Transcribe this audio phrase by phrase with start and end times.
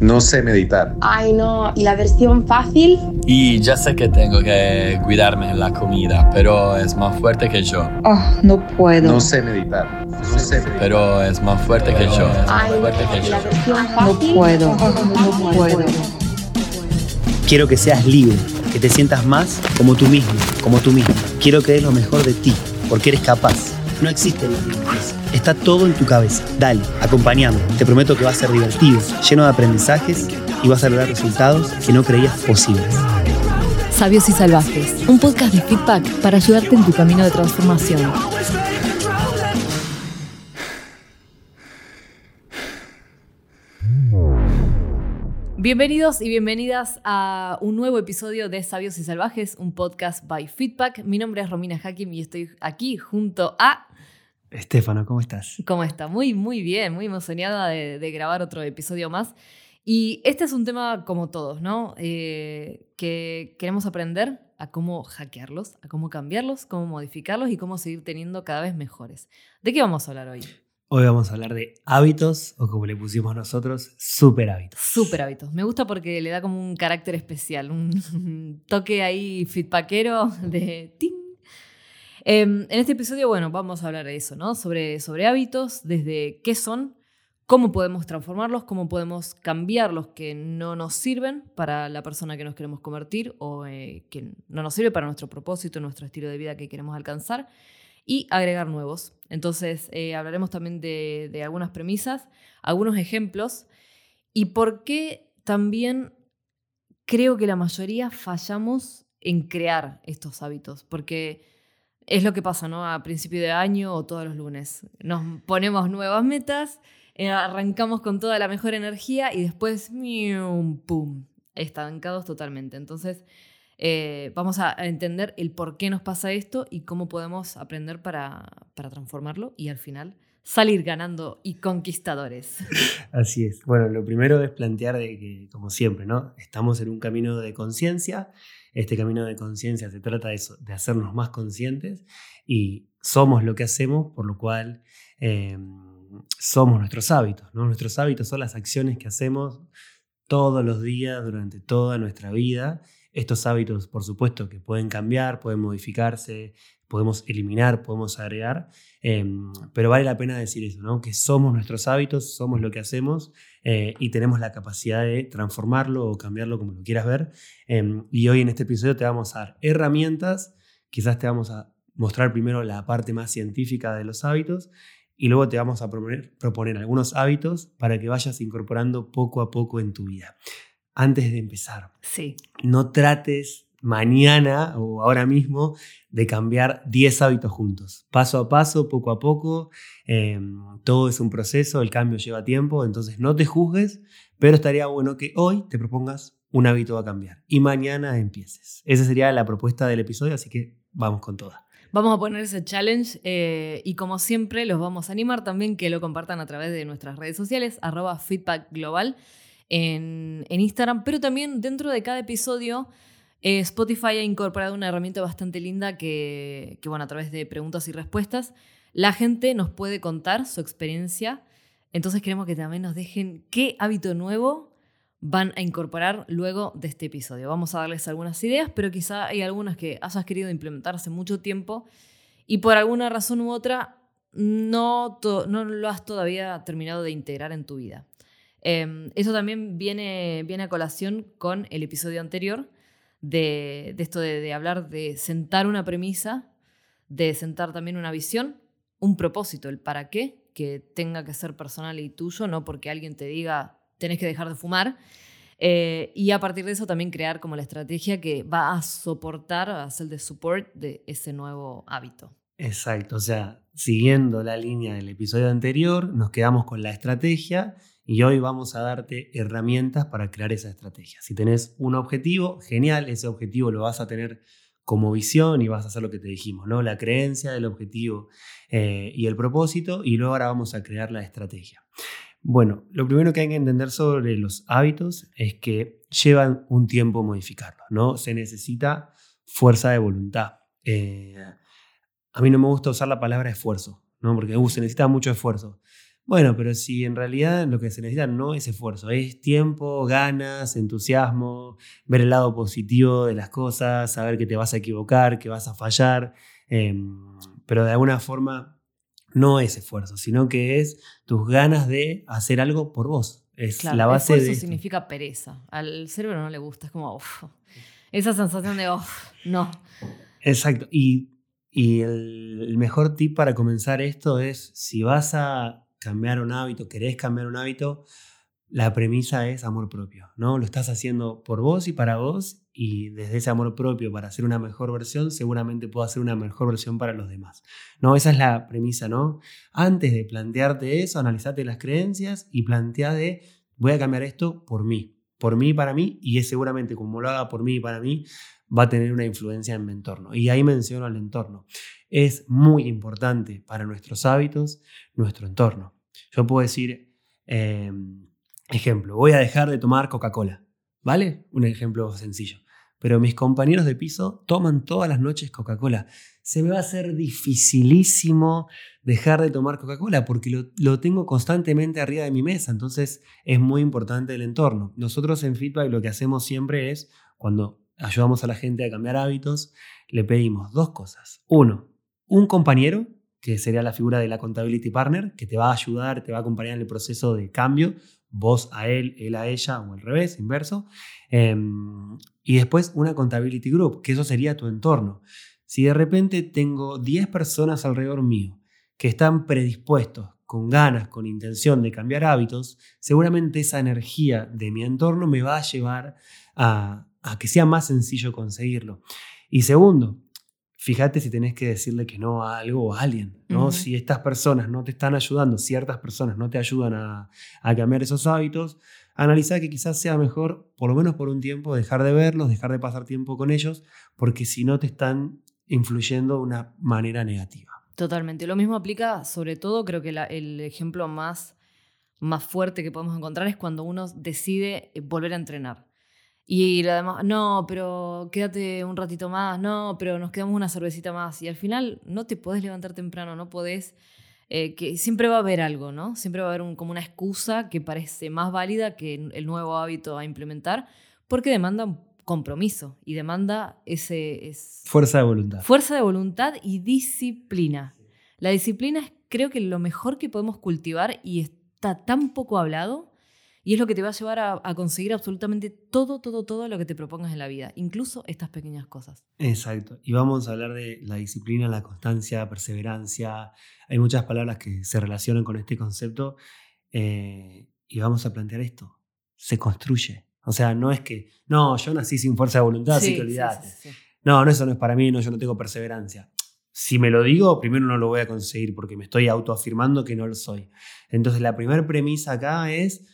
[0.00, 0.94] No sé meditar.
[1.02, 1.72] Ay, no.
[1.76, 2.98] ¿Y la versión fácil?
[3.26, 7.62] Y ya sé que tengo que cuidarme en la comida, pero es más fuerte que
[7.62, 7.86] yo.
[8.04, 9.12] Oh, no puedo.
[9.12, 10.06] No sé meditar.
[10.08, 10.78] No sé meditar.
[10.78, 12.28] Pero es más fuerte que yo.
[12.30, 12.80] Es más Ay, no.
[12.80, 13.30] fuerte que ¿Y yo.
[13.30, 14.68] la versión No puedo.
[14.70, 15.84] No puedo.
[17.46, 18.36] Quiero que seas libre,
[18.72, 20.30] que te sientas más como tú mismo,
[20.62, 21.12] como tú mismo.
[21.42, 22.54] Quiero que des lo mejor de ti,
[22.88, 23.54] porque eres capaz.
[24.02, 25.14] No existen los límites.
[25.34, 26.42] Está todo en tu cabeza.
[26.58, 27.58] Dale, acompañame.
[27.76, 30.26] Te prometo que va a ser divertido, lleno de aprendizajes
[30.62, 32.94] y vas a lograr resultados que no creías posibles.
[33.90, 38.10] Sabios y Salvajes, un podcast de feedback para ayudarte en tu camino de transformación.
[45.58, 51.04] Bienvenidos y bienvenidas a un nuevo episodio de Sabios y Salvajes, un podcast by Feedback.
[51.04, 53.89] Mi nombre es Romina Hakim y estoy aquí junto a...
[54.50, 55.62] Estefano, ¿cómo estás?
[55.66, 56.08] ¿Cómo está?
[56.08, 59.34] Muy, muy bien, muy emocionada de, de grabar otro episodio más.
[59.84, 61.94] Y este es un tema como todos, ¿no?
[61.96, 68.04] Eh, que queremos aprender a cómo hackearlos, a cómo cambiarlos, cómo modificarlos y cómo seguir
[68.04, 69.28] teniendo cada vez mejores.
[69.62, 70.40] ¿De qué vamos a hablar hoy?
[70.88, 74.80] Hoy vamos a hablar de hábitos, o como le pusimos nosotros, super hábitos.
[74.80, 75.52] Super hábitos.
[75.52, 81.19] Me gusta porque le da como un carácter especial, un toque ahí feedbackero de ting.
[82.24, 84.54] Eh, en este episodio, bueno, vamos a hablar de eso, ¿no?
[84.54, 86.96] Sobre, sobre hábitos, desde qué son,
[87.46, 92.44] cómo podemos transformarlos, cómo podemos cambiar los que no nos sirven para la persona que
[92.44, 96.38] nos queremos convertir o eh, que no nos sirve para nuestro propósito, nuestro estilo de
[96.38, 97.48] vida que queremos alcanzar
[98.04, 99.14] y agregar nuevos.
[99.28, 102.28] Entonces, eh, hablaremos también de, de algunas premisas,
[102.62, 103.66] algunos ejemplos
[104.32, 106.12] y por qué también
[107.06, 111.50] creo que la mayoría fallamos en crear estos hábitos, porque
[112.10, 112.84] es lo que pasa, ¿no?
[112.84, 114.84] A principio de año o todos los lunes.
[114.98, 116.80] Nos ponemos nuevas metas,
[117.14, 120.78] eh, arrancamos con toda la mejor energía y después, ¡mium!
[120.80, 121.26] ¡pum!
[121.54, 122.76] Estancados totalmente.
[122.76, 123.24] Entonces,
[123.78, 128.44] eh, vamos a entender el por qué nos pasa esto y cómo podemos aprender para,
[128.74, 132.58] para transformarlo y al final salir ganando y conquistadores.
[133.12, 133.64] Así es.
[133.66, 136.34] Bueno, lo primero es plantear de que, como siempre, ¿no?
[136.38, 138.32] Estamos en un camino de conciencia.
[138.72, 142.04] Este camino de conciencia se trata de de hacernos más conscientes
[142.46, 144.82] y somos lo que hacemos, por lo cual
[145.20, 145.58] eh,
[146.38, 147.64] somos nuestros hábitos, ¿no?
[147.66, 149.62] Nuestros hábitos son las acciones que hacemos
[150.28, 152.82] todos los días durante toda nuestra vida.
[153.12, 156.54] Estos hábitos, por supuesto, que pueden cambiar, pueden modificarse,
[156.90, 158.68] podemos eliminar, podemos agregar,
[159.00, 159.24] eh,
[159.72, 161.00] pero vale la pena decir eso, ¿no?
[161.00, 163.32] que somos nuestros hábitos, somos lo que hacemos
[163.62, 167.32] eh, y tenemos la capacidad de transformarlo o cambiarlo como lo quieras ver.
[167.68, 170.54] Eh, y hoy en este episodio te vamos a dar herramientas,
[170.90, 174.70] quizás te vamos a mostrar primero la parte más científica de los hábitos
[175.16, 179.78] y luego te vamos a proponer algunos hábitos para que vayas incorporando poco a poco
[179.78, 180.36] en tu vida.
[180.94, 182.36] Antes de empezar, Sí.
[182.62, 185.76] no trates mañana o ahora mismo
[186.10, 188.06] de cambiar 10 hábitos juntos.
[188.10, 189.70] Paso a paso, poco a poco,
[190.06, 190.38] eh,
[190.84, 194.00] todo es un proceso, el cambio lleva tiempo, entonces no te juzgues,
[194.38, 198.82] pero estaría bueno que hoy te propongas un hábito a cambiar y mañana empieces.
[198.84, 201.66] Esa sería la propuesta del episodio, así que vamos con toda.
[201.92, 205.90] Vamos a poner ese challenge eh, y como siempre los vamos a animar también que
[205.90, 209.16] lo compartan a través de nuestras redes sociales, arroba feedback global
[209.70, 212.88] en, Instagram, pero también dentro de cada episodio
[213.40, 217.92] eh, Spotify ha incorporado una herramienta bastante linda que, bueno, a través de preguntas y
[217.92, 218.52] respuestas,
[218.92, 221.42] la gente nos puede contar su experiencia.
[221.92, 224.74] Entonces queremos que también nos dejen qué hábito nuevo
[225.20, 227.48] van a incorporar luego de este episodio.
[227.48, 231.40] Vamos a darles algunas ideas, pero quizá hay algunas que hayas querido implementar hace mucho
[231.40, 231.84] tiempo
[232.46, 233.98] y por alguna razón u otra
[234.32, 238.06] no, no lo has todavía terminado de integrar en tu vida.
[238.62, 242.70] Eh, eso también viene, viene a colación con el episodio anterior
[243.20, 246.52] de, esto de, de hablar de sentar una premisa,
[247.08, 248.60] de sentar también una visión,
[248.98, 253.16] un propósito, el para qué, que tenga que ser personal y tuyo, no porque alguien
[253.16, 254.96] te diga tenés que dejar de fumar.
[255.58, 259.68] Eh, y a partir de eso también crear como la estrategia que va a soportar,
[259.68, 262.34] a hacer de support de ese nuevo hábito.
[262.56, 268.22] Exacto, o sea, siguiendo la línea del episodio anterior, nos quedamos con la estrategia y
[268.22, 271.18] hoy vamos a darte herramientas para crear esa estrategia.
[271.22, 274.40] Si tenés un objetivo, genial, ese objetivo lo vas a tener
[274.84, 276.82] como visión y vas a hacer lo que te dijimos, ¿no?
[276.82, 278.28] La creencia del objetivo
[278.70, 281.84] eh, y el propósito y luego ahora vamos a crear la estrategia.
[282.42, 287.22] Bueno, lo primero que hay que entender sobre los hábitos es que llevan un tiempo
[287.22, 288.16] modificarlos, ¿no?
[288.16, 289.12] Se necesita
[289.44, 290.54] fuerza de voluntad.
[290.84, 291.36] Eh,
[292.32, 294.34] a mí no me gusta usar la palabra esfuerzo, ¿no?
[294.34, 295.80] Porque uh, se necesita mucho esfuerzo.
[296.30, 300.76] Bueno, pero si en realidad lo que se necesita no es esfuerzo, es tiempo, ganas,
[300.76, 305.48] entusiasmo, ver el lado positivo de las cosas, saber que te vas a equivocar, que
[305.48, 306.34] vas a fallar,
[306.68, 307.18] em,
[307.66, 308.80] pero de alguna forma
[309.34, 313.44] no es esfuerzo, sino que es tus ganas de hacer algo por vos.
[313.56, 314.60] Es Claro, la base esfuerzo de esto.
[314.60, 315.64] significa pereza.
[315.68, 317.42] Al cerebro no le gusta, es como, uff,
[318.12, 319.68] esa sensación de, uff, no.
[320.42, 320.86] Exacto.
[320.92, 321.40] Y,
[321.72, 326.88] y el, el mejor tip para comenzar esto es, si vas a cambiar un hábito,
[326.88, 328.04] querés cambiar un hábito,
[328.70, 330.56] la premisa es amor propio, ¿no?
[330.56, 334.44] Lo estás haciendo por vos y para vos y desde ese amor propio para hacer
[334.44, 337.62] una mejor versión, seguramente puedo hacer una mejor versión para los demás.
[338.00, 339.40] No, esa es la premisa, ¿no?
[339.72, 343.18] Antes de plantearte eso, analizate las creencias y plantea
[343.76, 347.20] voy a cambiar esto por mí, por mí y para mí, y es seguramente como
[347.20, 348.24] lo haga por mí y para mí,
[348.76, 350.34] va a tener una influencia en mi entorno.
[350.34, 351.66] Y ahí menciono al entorno.
[352.08, 354.80] Es muy importante para nuestros hábitos
[355.14, 355.94] nuestro entorno.
[356.32, 357.14] Yo puedo decir,
[357.46, 357.92] eh,
[358.68, 360.64] ejemplo, voy a dejar de tomar Coca-Cola,
[361.02, 361.46] ¿vale?
[361.50, 362.58] Un ejemplo sencillo.
[362.98, 366.06] Pero mis compañeros de piso toman todas las noches Coca-Cola.
[366.42, 368.68] Se me va a hacer dificilísimo
[369.02, 372.70] dejar de tomar Coca-Cola porque lo, lo tengo constantemente arriba de mi mesa.
[372.70, 374.92] Entonces es muy importante el entorno.
[374.96, 379.16] Nosotros en Feedback lo que hacemos siempre es, cuando ayudamos a la gente a cambiar
[379.16, 379.72] hábitos,
[380.08, 381.42] le pedimos dos cosas.
[381.46, 381.88] Uno,
[382.26, 383.06] un compañero,
[383.40, 386.38] que sería la figura de la accountability partner, que te va a ayudar, te va
[386.38, 387.94] a acompañar en el proceso de cambio,
[388.28, 390.86] vos a él, él a ella, o al revés, inverso.
[391.30, 395.22] Em, y después una accountability group, que eso sería tu entorno.
[395.64, 398.60] Si de repente tengo 10 personas alrededor mío
[398.96, 404.82] que están predispuestos, con ganas, con intención de cambiar hábitos, seguramente esa energía de mi
[404.82, 406.16] entorno me va a llevar
[406.56, 409.02] a, a que sea más sencillo conseguirlo.
[409.50, 410.18] Y segundo,
[410.76, 413.70] fíjate si tenés que decirle que no a algo o a alguien, ¿no?
[413.72, 417.30] Si estas personas no te están ayudando, ciertas personas no te ayudan a,
[417.62, 418.78] a cambiar esos hábitos,
[419.14, 422.70] analiza que quizás sea mejor, por lo menos por un tiempo, dejar de verlos, dejar
[422.72, 423.82] de pasar tiempo con ellos,
[424.16, 427.70] porque si no te están influyendo de una manera negativa.
[427.96, 428.46] Totalmente.
[428.46, 431.56] Lo mismo aplica, sobre todo, creo que la- el ejemplo más,
[432.18, 435.86] más fuerte que podemos encontrar es cuando uno decide eh, volver a entrenar.
[436.52, 441.40] Y además, no, pero quédate un ratito más, no, pero nos quedamos una cervecita más.
[441.42, 443.94] Y al final no te podés levantar temprano, no podés.
[444.52, 446.16] eh, que siempre va a haber algo, ¿no?
[446.16, 449.76] Siempre va a haber un- como una excusa que parece más válida que el nuevo
[449.76, 450.88] hábito a implementar,
[451.28, 455.60] porque demanda un compromiso y demanda ese, es- Fuerza de voluntad.
[455.62, 457.94] Fuerza de voluntad y disciplina.
[458.38, 463.09] La disciplina es creo que lo mejor que podemos cultivar y está tan poco hablado
[463.62, 466.66] y es lo que te va a llevar a, a conseguir absolutamente todo, todo, todo
[466.68, 469.24] lo que te propongas en la vida, incluso estas pequeñas cosas.
[469.38, 469.98] Exacto.
[470.02, 473.52] Y vamos a hablar de la disciplina, la constancia, perseverancia.
[473.88, 476.36] Hay muchas palabras que se relacionan con este concepto.
[476.92, 478.96] eh, y vamos a plantear esto.
[479.36, 480.26] Se construye.
[480.44, 483.16] O sea, no es que, no, yo nací sin fuerza de voluntad, así Sí, que
[483.18, 483.68] sí, olvídate.
[483.68, 483.96] sí, sí.
[484.22, 486.30] No, no, eso no es para mí, no, yo no tengo perseverancia.
[486.70, 490.14] Si me lo digo, primero no lo voy a conseguir porque me estoy autoafirmando que
[490.14, 490.70] no lo soy.
[491.08, 493.06] Entonces, la primera premisa acá es,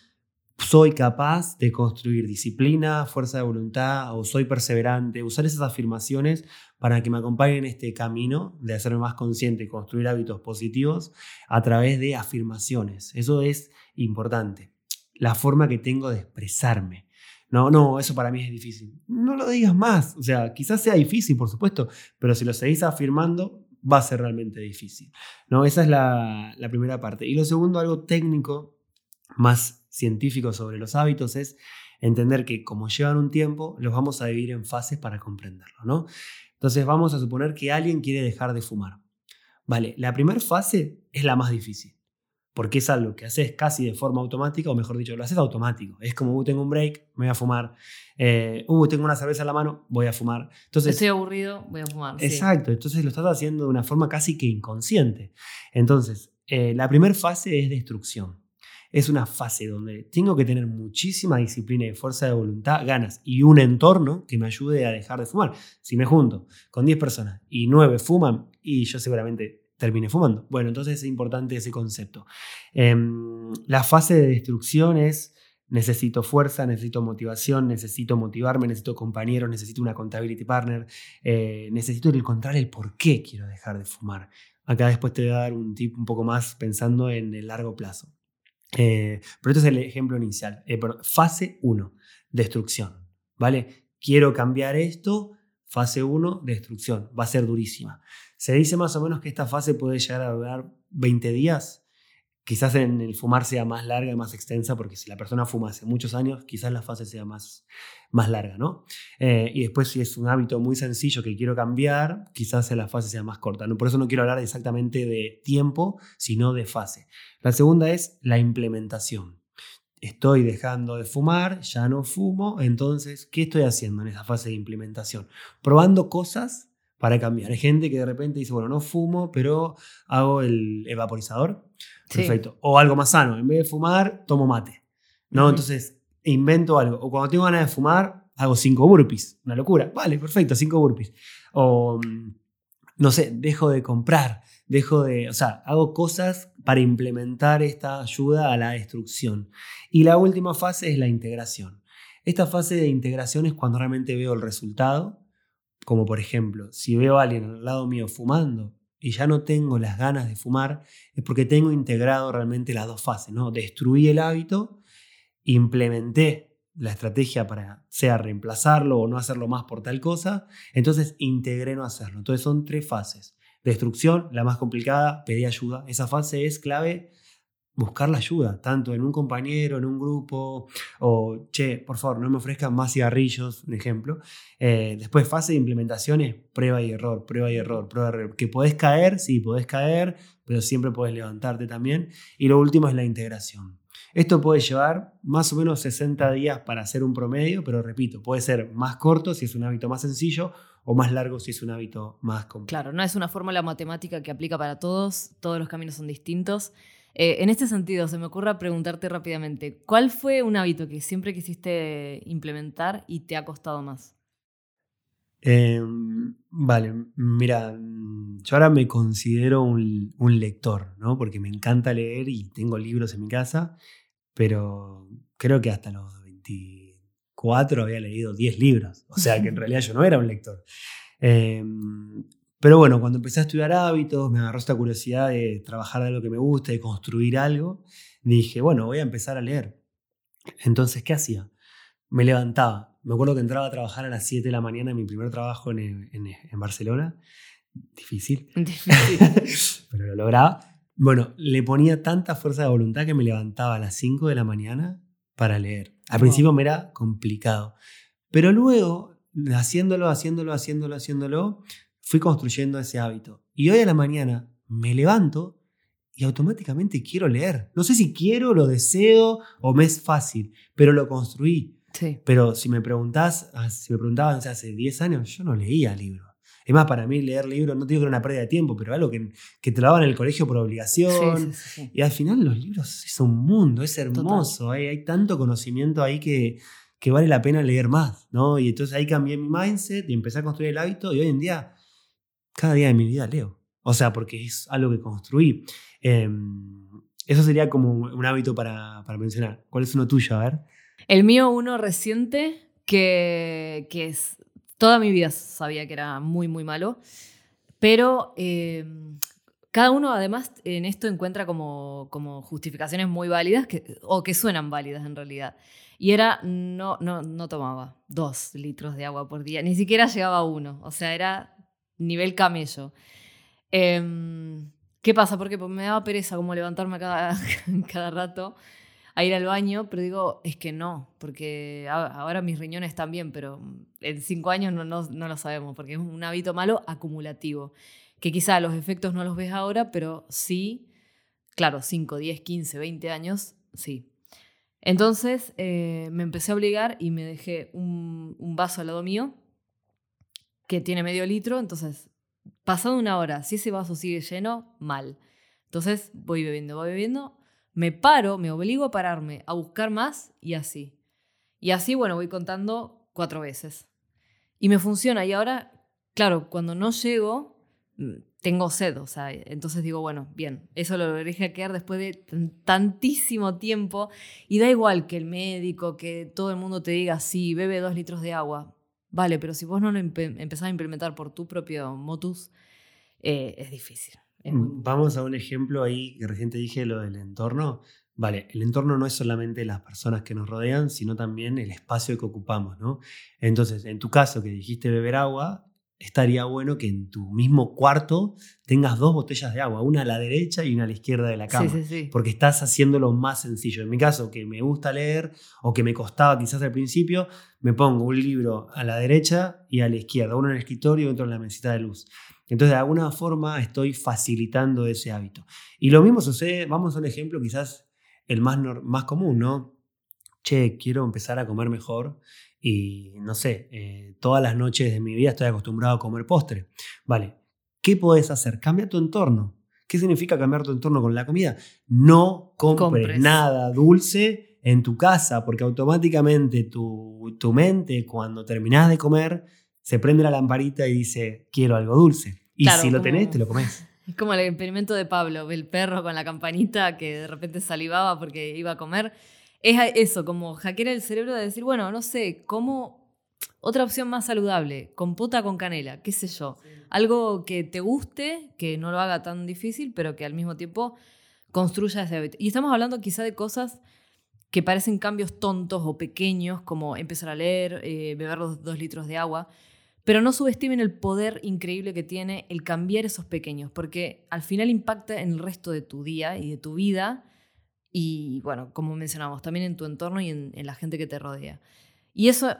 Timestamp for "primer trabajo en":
245.05-245.79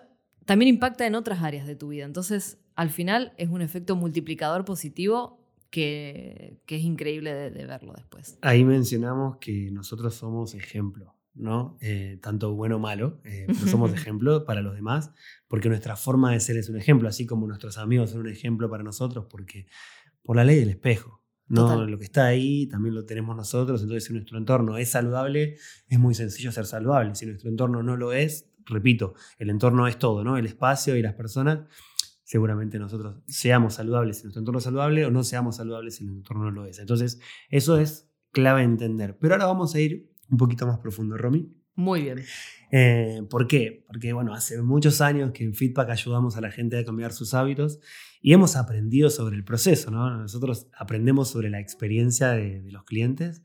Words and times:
también 0.47 0.71
impacta 0.71 1.07
en 1.07 1.15
otras 1.15 1.43
áreas 1.43 1.67
de 1.67 1.77
tu 1.77 1.89
vida. 1.89 2.07
Entonces, 2.07 2.59
al 2.75 2.89
final 2.89 3.35
es 3.37 3.51
un 3.51 3.61
efecto 3.61 3.97
multiplicador 3.97 4.65
positivo 4.65 5.39
que, 5.69 6.57
que 6.65 6.77
es 6.77 6.83
increíble 6.85 7.35
de, 7.35 7.51
de 7.51 7.67
verlo 7.67 7.93
después. 7.95 8.39
Ahí 8.41 8.65
mencionamos 8.65 9.37
que 9.37 9.71
nosotros 9.73 10.15
somos 10.15 10.55
ejemplo, 10.55 11.15
¿no? 11.35 11.77
Eh, 11.83 12.19
tanto 12.23 12.55
bueno 12.55 12.77
o 12.77 12.79
malo, 12.79 13.21
eh, 13.25 13.45
pero 13.47 13.67
somos 13.67 13.93
ejemplo 13.95 14.47
para 14.47 14.63
los 14.63 14.75
demás, 14.75 15.11
porque 15.49 15.69
nuestra 15.69 15.97
forma 15.97 16.33
de 16.33 16.41
ser 16.41 16.57
es 16.57 16.71
un 16.71 16.79
ejemplo, 16.79 17.11
así 17.11 17.27
como 17.27 17.47
nuestros 17.47 17.77
amigos 17.77 18.13
son 18.13 18.21
un 18.21 18.31
ejemplo 18.31 18.71
para 18.71 18.83
nosotros, 18.83 19.27
porque 19.29 19.67
por 20.23 20.37
la 20.37 20.45
ley 20.45 20.59
del 20.59 20.71
espejo. 20.71 21.16
No, 21.49 21.69
Total. 21.69 21.91
lo 21.91 21.99
que 21.99 22.05
está 22.05 22.27
ahí 22.27 22.67
también 22.67 22.95
lo 22.95 23.05
tenemos 23.05 23.37
nosotros, 23.37 23.81
entonces 23.83 24.05
si 24.05 24.13
nuestro 24.13 24.37
entorno 24.37 24.79
es 24.79 24.91
saludable, 24.91 25.57
es 25.87 25.99
muy 25.99 26.15
sencillo 26.15 26.51
ser 26.51 26.67
saludable. 26.67 27.15
Si 27.15 27.25
nuestro 27.27 27.49
entorno 27.49 27.83
no 27.83 27.97
lo 27.97 28.13
es, 28.13 28.51
repito, 28.65 29.15
el 29.39 29.51
entorno 29.51 29.87
es 29.87 29.99
todo, 29.99 30.25
¿no? 30.25 30.37
El 30.37 30.47
espacio 30.47 30.97
y 30.97 31.03
las 31.03 31.15
personas, 31.15 31.61
seguramente 32.25 32.79
nosotros 32.81 33.23
seamos 33.29 33.75
saludables 33.75 34.19
si 34.19 34.25
nuestro 34.25 34.41
entorno 34.41 34.59
es 34.59 34.65
saludable 34.65 35.07
o 35.07 35.11
no 35.11 35.23
seamos 35.23 35.57
saludables 35.57 35.95
si 35.95 36.05
nuestro 36.05 36.19
entorno 36.19 36.45
no 36.47 36.63
lo 36.63 36.67
es. 36.67 36.81
Entonces, 36.81 37.21
eso 37.49 37.79
es 37.79 38.11
clave 38.33 38.63
entender. 38.63 39.17
Pero 39.21 39.35
ahora 39.35 39.47
vamos 39.47 39.75
a 39.75 39.81
ir 39.81 40.11
un 40.29 40.39
poquito 40.39 40.67
más 40.67 40.79
profundo, 40.79 41.17
Romy. 41.17 41.49
Muy 41.77 42.03
bien. 42.03 42.25
Eh, 42.73 43.23
¿Por 43.31 43.47
qué? 43.47 43.85
Porque 43.87 44.13
bueno, 44.13 44.35
hace 44.35 44.61
muchos 44.63 45.01
años 45.01 45.31
que 45.33 45.45
en 45.45 45.55
Feedback 45.55 45.91
ayudamos 45.91 46.37
a 46.37 46.41
la 46.41 46.51
gente 46.51 46.79
a 46.79 46.85
cambiar 46.85 47.13
sus 47.13 47.35
hábitos 47.35 47.81
y 48.27 48.33
hemos 48.33 48.57
aprendido 48.57 49.09
sobre 49.09 49.37
el 49.37 49.45
proceso, 49.45 49.93
¿no? 49.93 50.11
Nosotros 50.11 50.67
aprendemos 50.77 51.29
sobre 51.29 51.49
la 51.49 51.61
experiencia 51.61 52.31
de, 52.31 52.61
los 52.73 52.83
clientes 52.83 53.45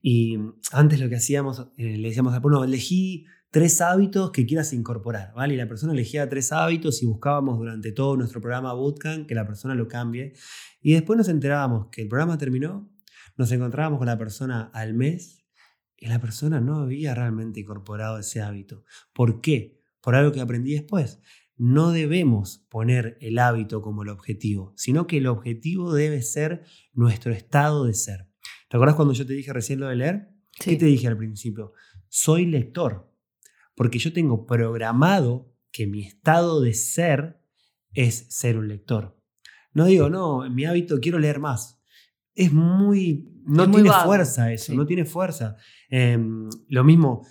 y 0.00 0.38
antes 0.70 1.00
lo 1.00 1.08
que 1.08 1.16
hacíamos, 1.16 1.66
eh, 1.76 1.96
le 1.96 2.06
decíamos 2.06 2.40
bueno, 2.40 2.62
elegí 2.62 3.26
tres 3.50 3.80
hábitos 3.80 4.30
que 4.30 4.46
quieras 4.46 4.72
incorporar, 4.72 5.32
¿vale? 5.34 5.54
Y 5.54 5.56
la 5.56 5.66
persona 5.66 5.94
elegía 5.94 6.28
tres 6.28 6.52
hábitos 6.52 7.02
y 7.02 7.06
buscábamos 7.06 7.58
durante 7.58 7.90
todo 7.90 8.16
nuestro 8.16 8.40
programa 8.40 8.72
Bootcamp 8.72 9.26
que 9.26 9.34
la 9.34 9.44
persona 9.44 9.74
lo 9.74 9.88
cambie 9.88 10.34
y 10.80 10.92
después 10.92 11.16
nos 11.16 11.28
enterábamos 11.28 11.88
que 11.90 12.02
el 12.02 12.08
programa 12.08 12.38
terminó, 12.38 12.88
nos 13.36 13.50
encontrábamos 13.50 13.98
con 13.98 14.06
la 14.06 14.16
persona 14.16 14.70
al 14.72 14.94
mes 14.94 15.44
y 15.96 16.06
la 16.06 16.20
persona 16.20 16.60
no 16.60 16.76
había 16.76 17.16
realmente 17.16 17.58
incorporado 17.58 18.16
ese 18.20 18.40
hábito. 18.40 18.84
¿Por 19.12 19.40
qué? 19.40 19.82
Por 20.00 20.14
algo 20.14 20.30
que 20.30 20.40
aprendí 20.40 20.74
después. 20.74 21.20
No 21.62 21.90
debemos 21.90 22.64
poner 22.70 23.18
el 23.20 23.38
hábito 23.38 23.82
como 23.82 24.02
el 24.02 24.08
objetivo, 24.08 24.72
sino 24.78 25.06
que 25.06 25.18
el 25.18 25.26
objetivo 25.26 25.92
debe 25.92 26.22
ser 26.22 26.64
nuestro 26.94 27.34
estado 27.34 27.84
de 27.84 27.92
ser. 27.92 28.30
¿Te 28.70 28.78
acuerdas 28.78 28.96
cuando 28.96 29.12
yo 29.12 29.26
te 29.26 29.34
dije 29.34 29.52
recién 29.52 29.78
lo 29.78 29.88
de 29.88 29.96
leer? 29.96 30.30
¿Qué 30.58 30.76
te 30.76 30.86
dije 30.86 31.06
al 31.06 31.18
principio? 31.18 31.74
Soy 32.08 32.46
lector, 32.46 33.12
porque 33.74 33.98
yo 33.98 34.10
tengo 34.14 34.46
programado 34.46 35.54
que 35.70 35.86
mi 35.86 36.02
estado 36.02 36.62
de 36.62 36.72
ser 36.72 37.42
es 37.92 38.24
ser 38.30 38.56
un 38.56 38.66
lector. 38.66 39.22
No 39.74 39.84
digo, 39.84 40.08
no, 40.08 40.46
en 40.46 40.54
mi 40.54 40.64
hábito 40.64 40.98
quiero 40.98 41.18
leer 41.18 41.40
más. 41.40 41.78
Es 42.34 42.54
muy... 42.54 43.28
No 43.44 43.64
Es 43.64 43.68
muy 43.68 43.82
tiene 43.82 43.90
vago, 43.90 44.06
fuerza 44.06 44.50
eso, 44.50 44.72
sí. 44.72 44.76
no 44.78 44.86
tiene 44.86 45.04
fuerza. 45.04 45.56
Em, 45.90 46.48
lo 46.68 46.84
mismo, 46.84 47.26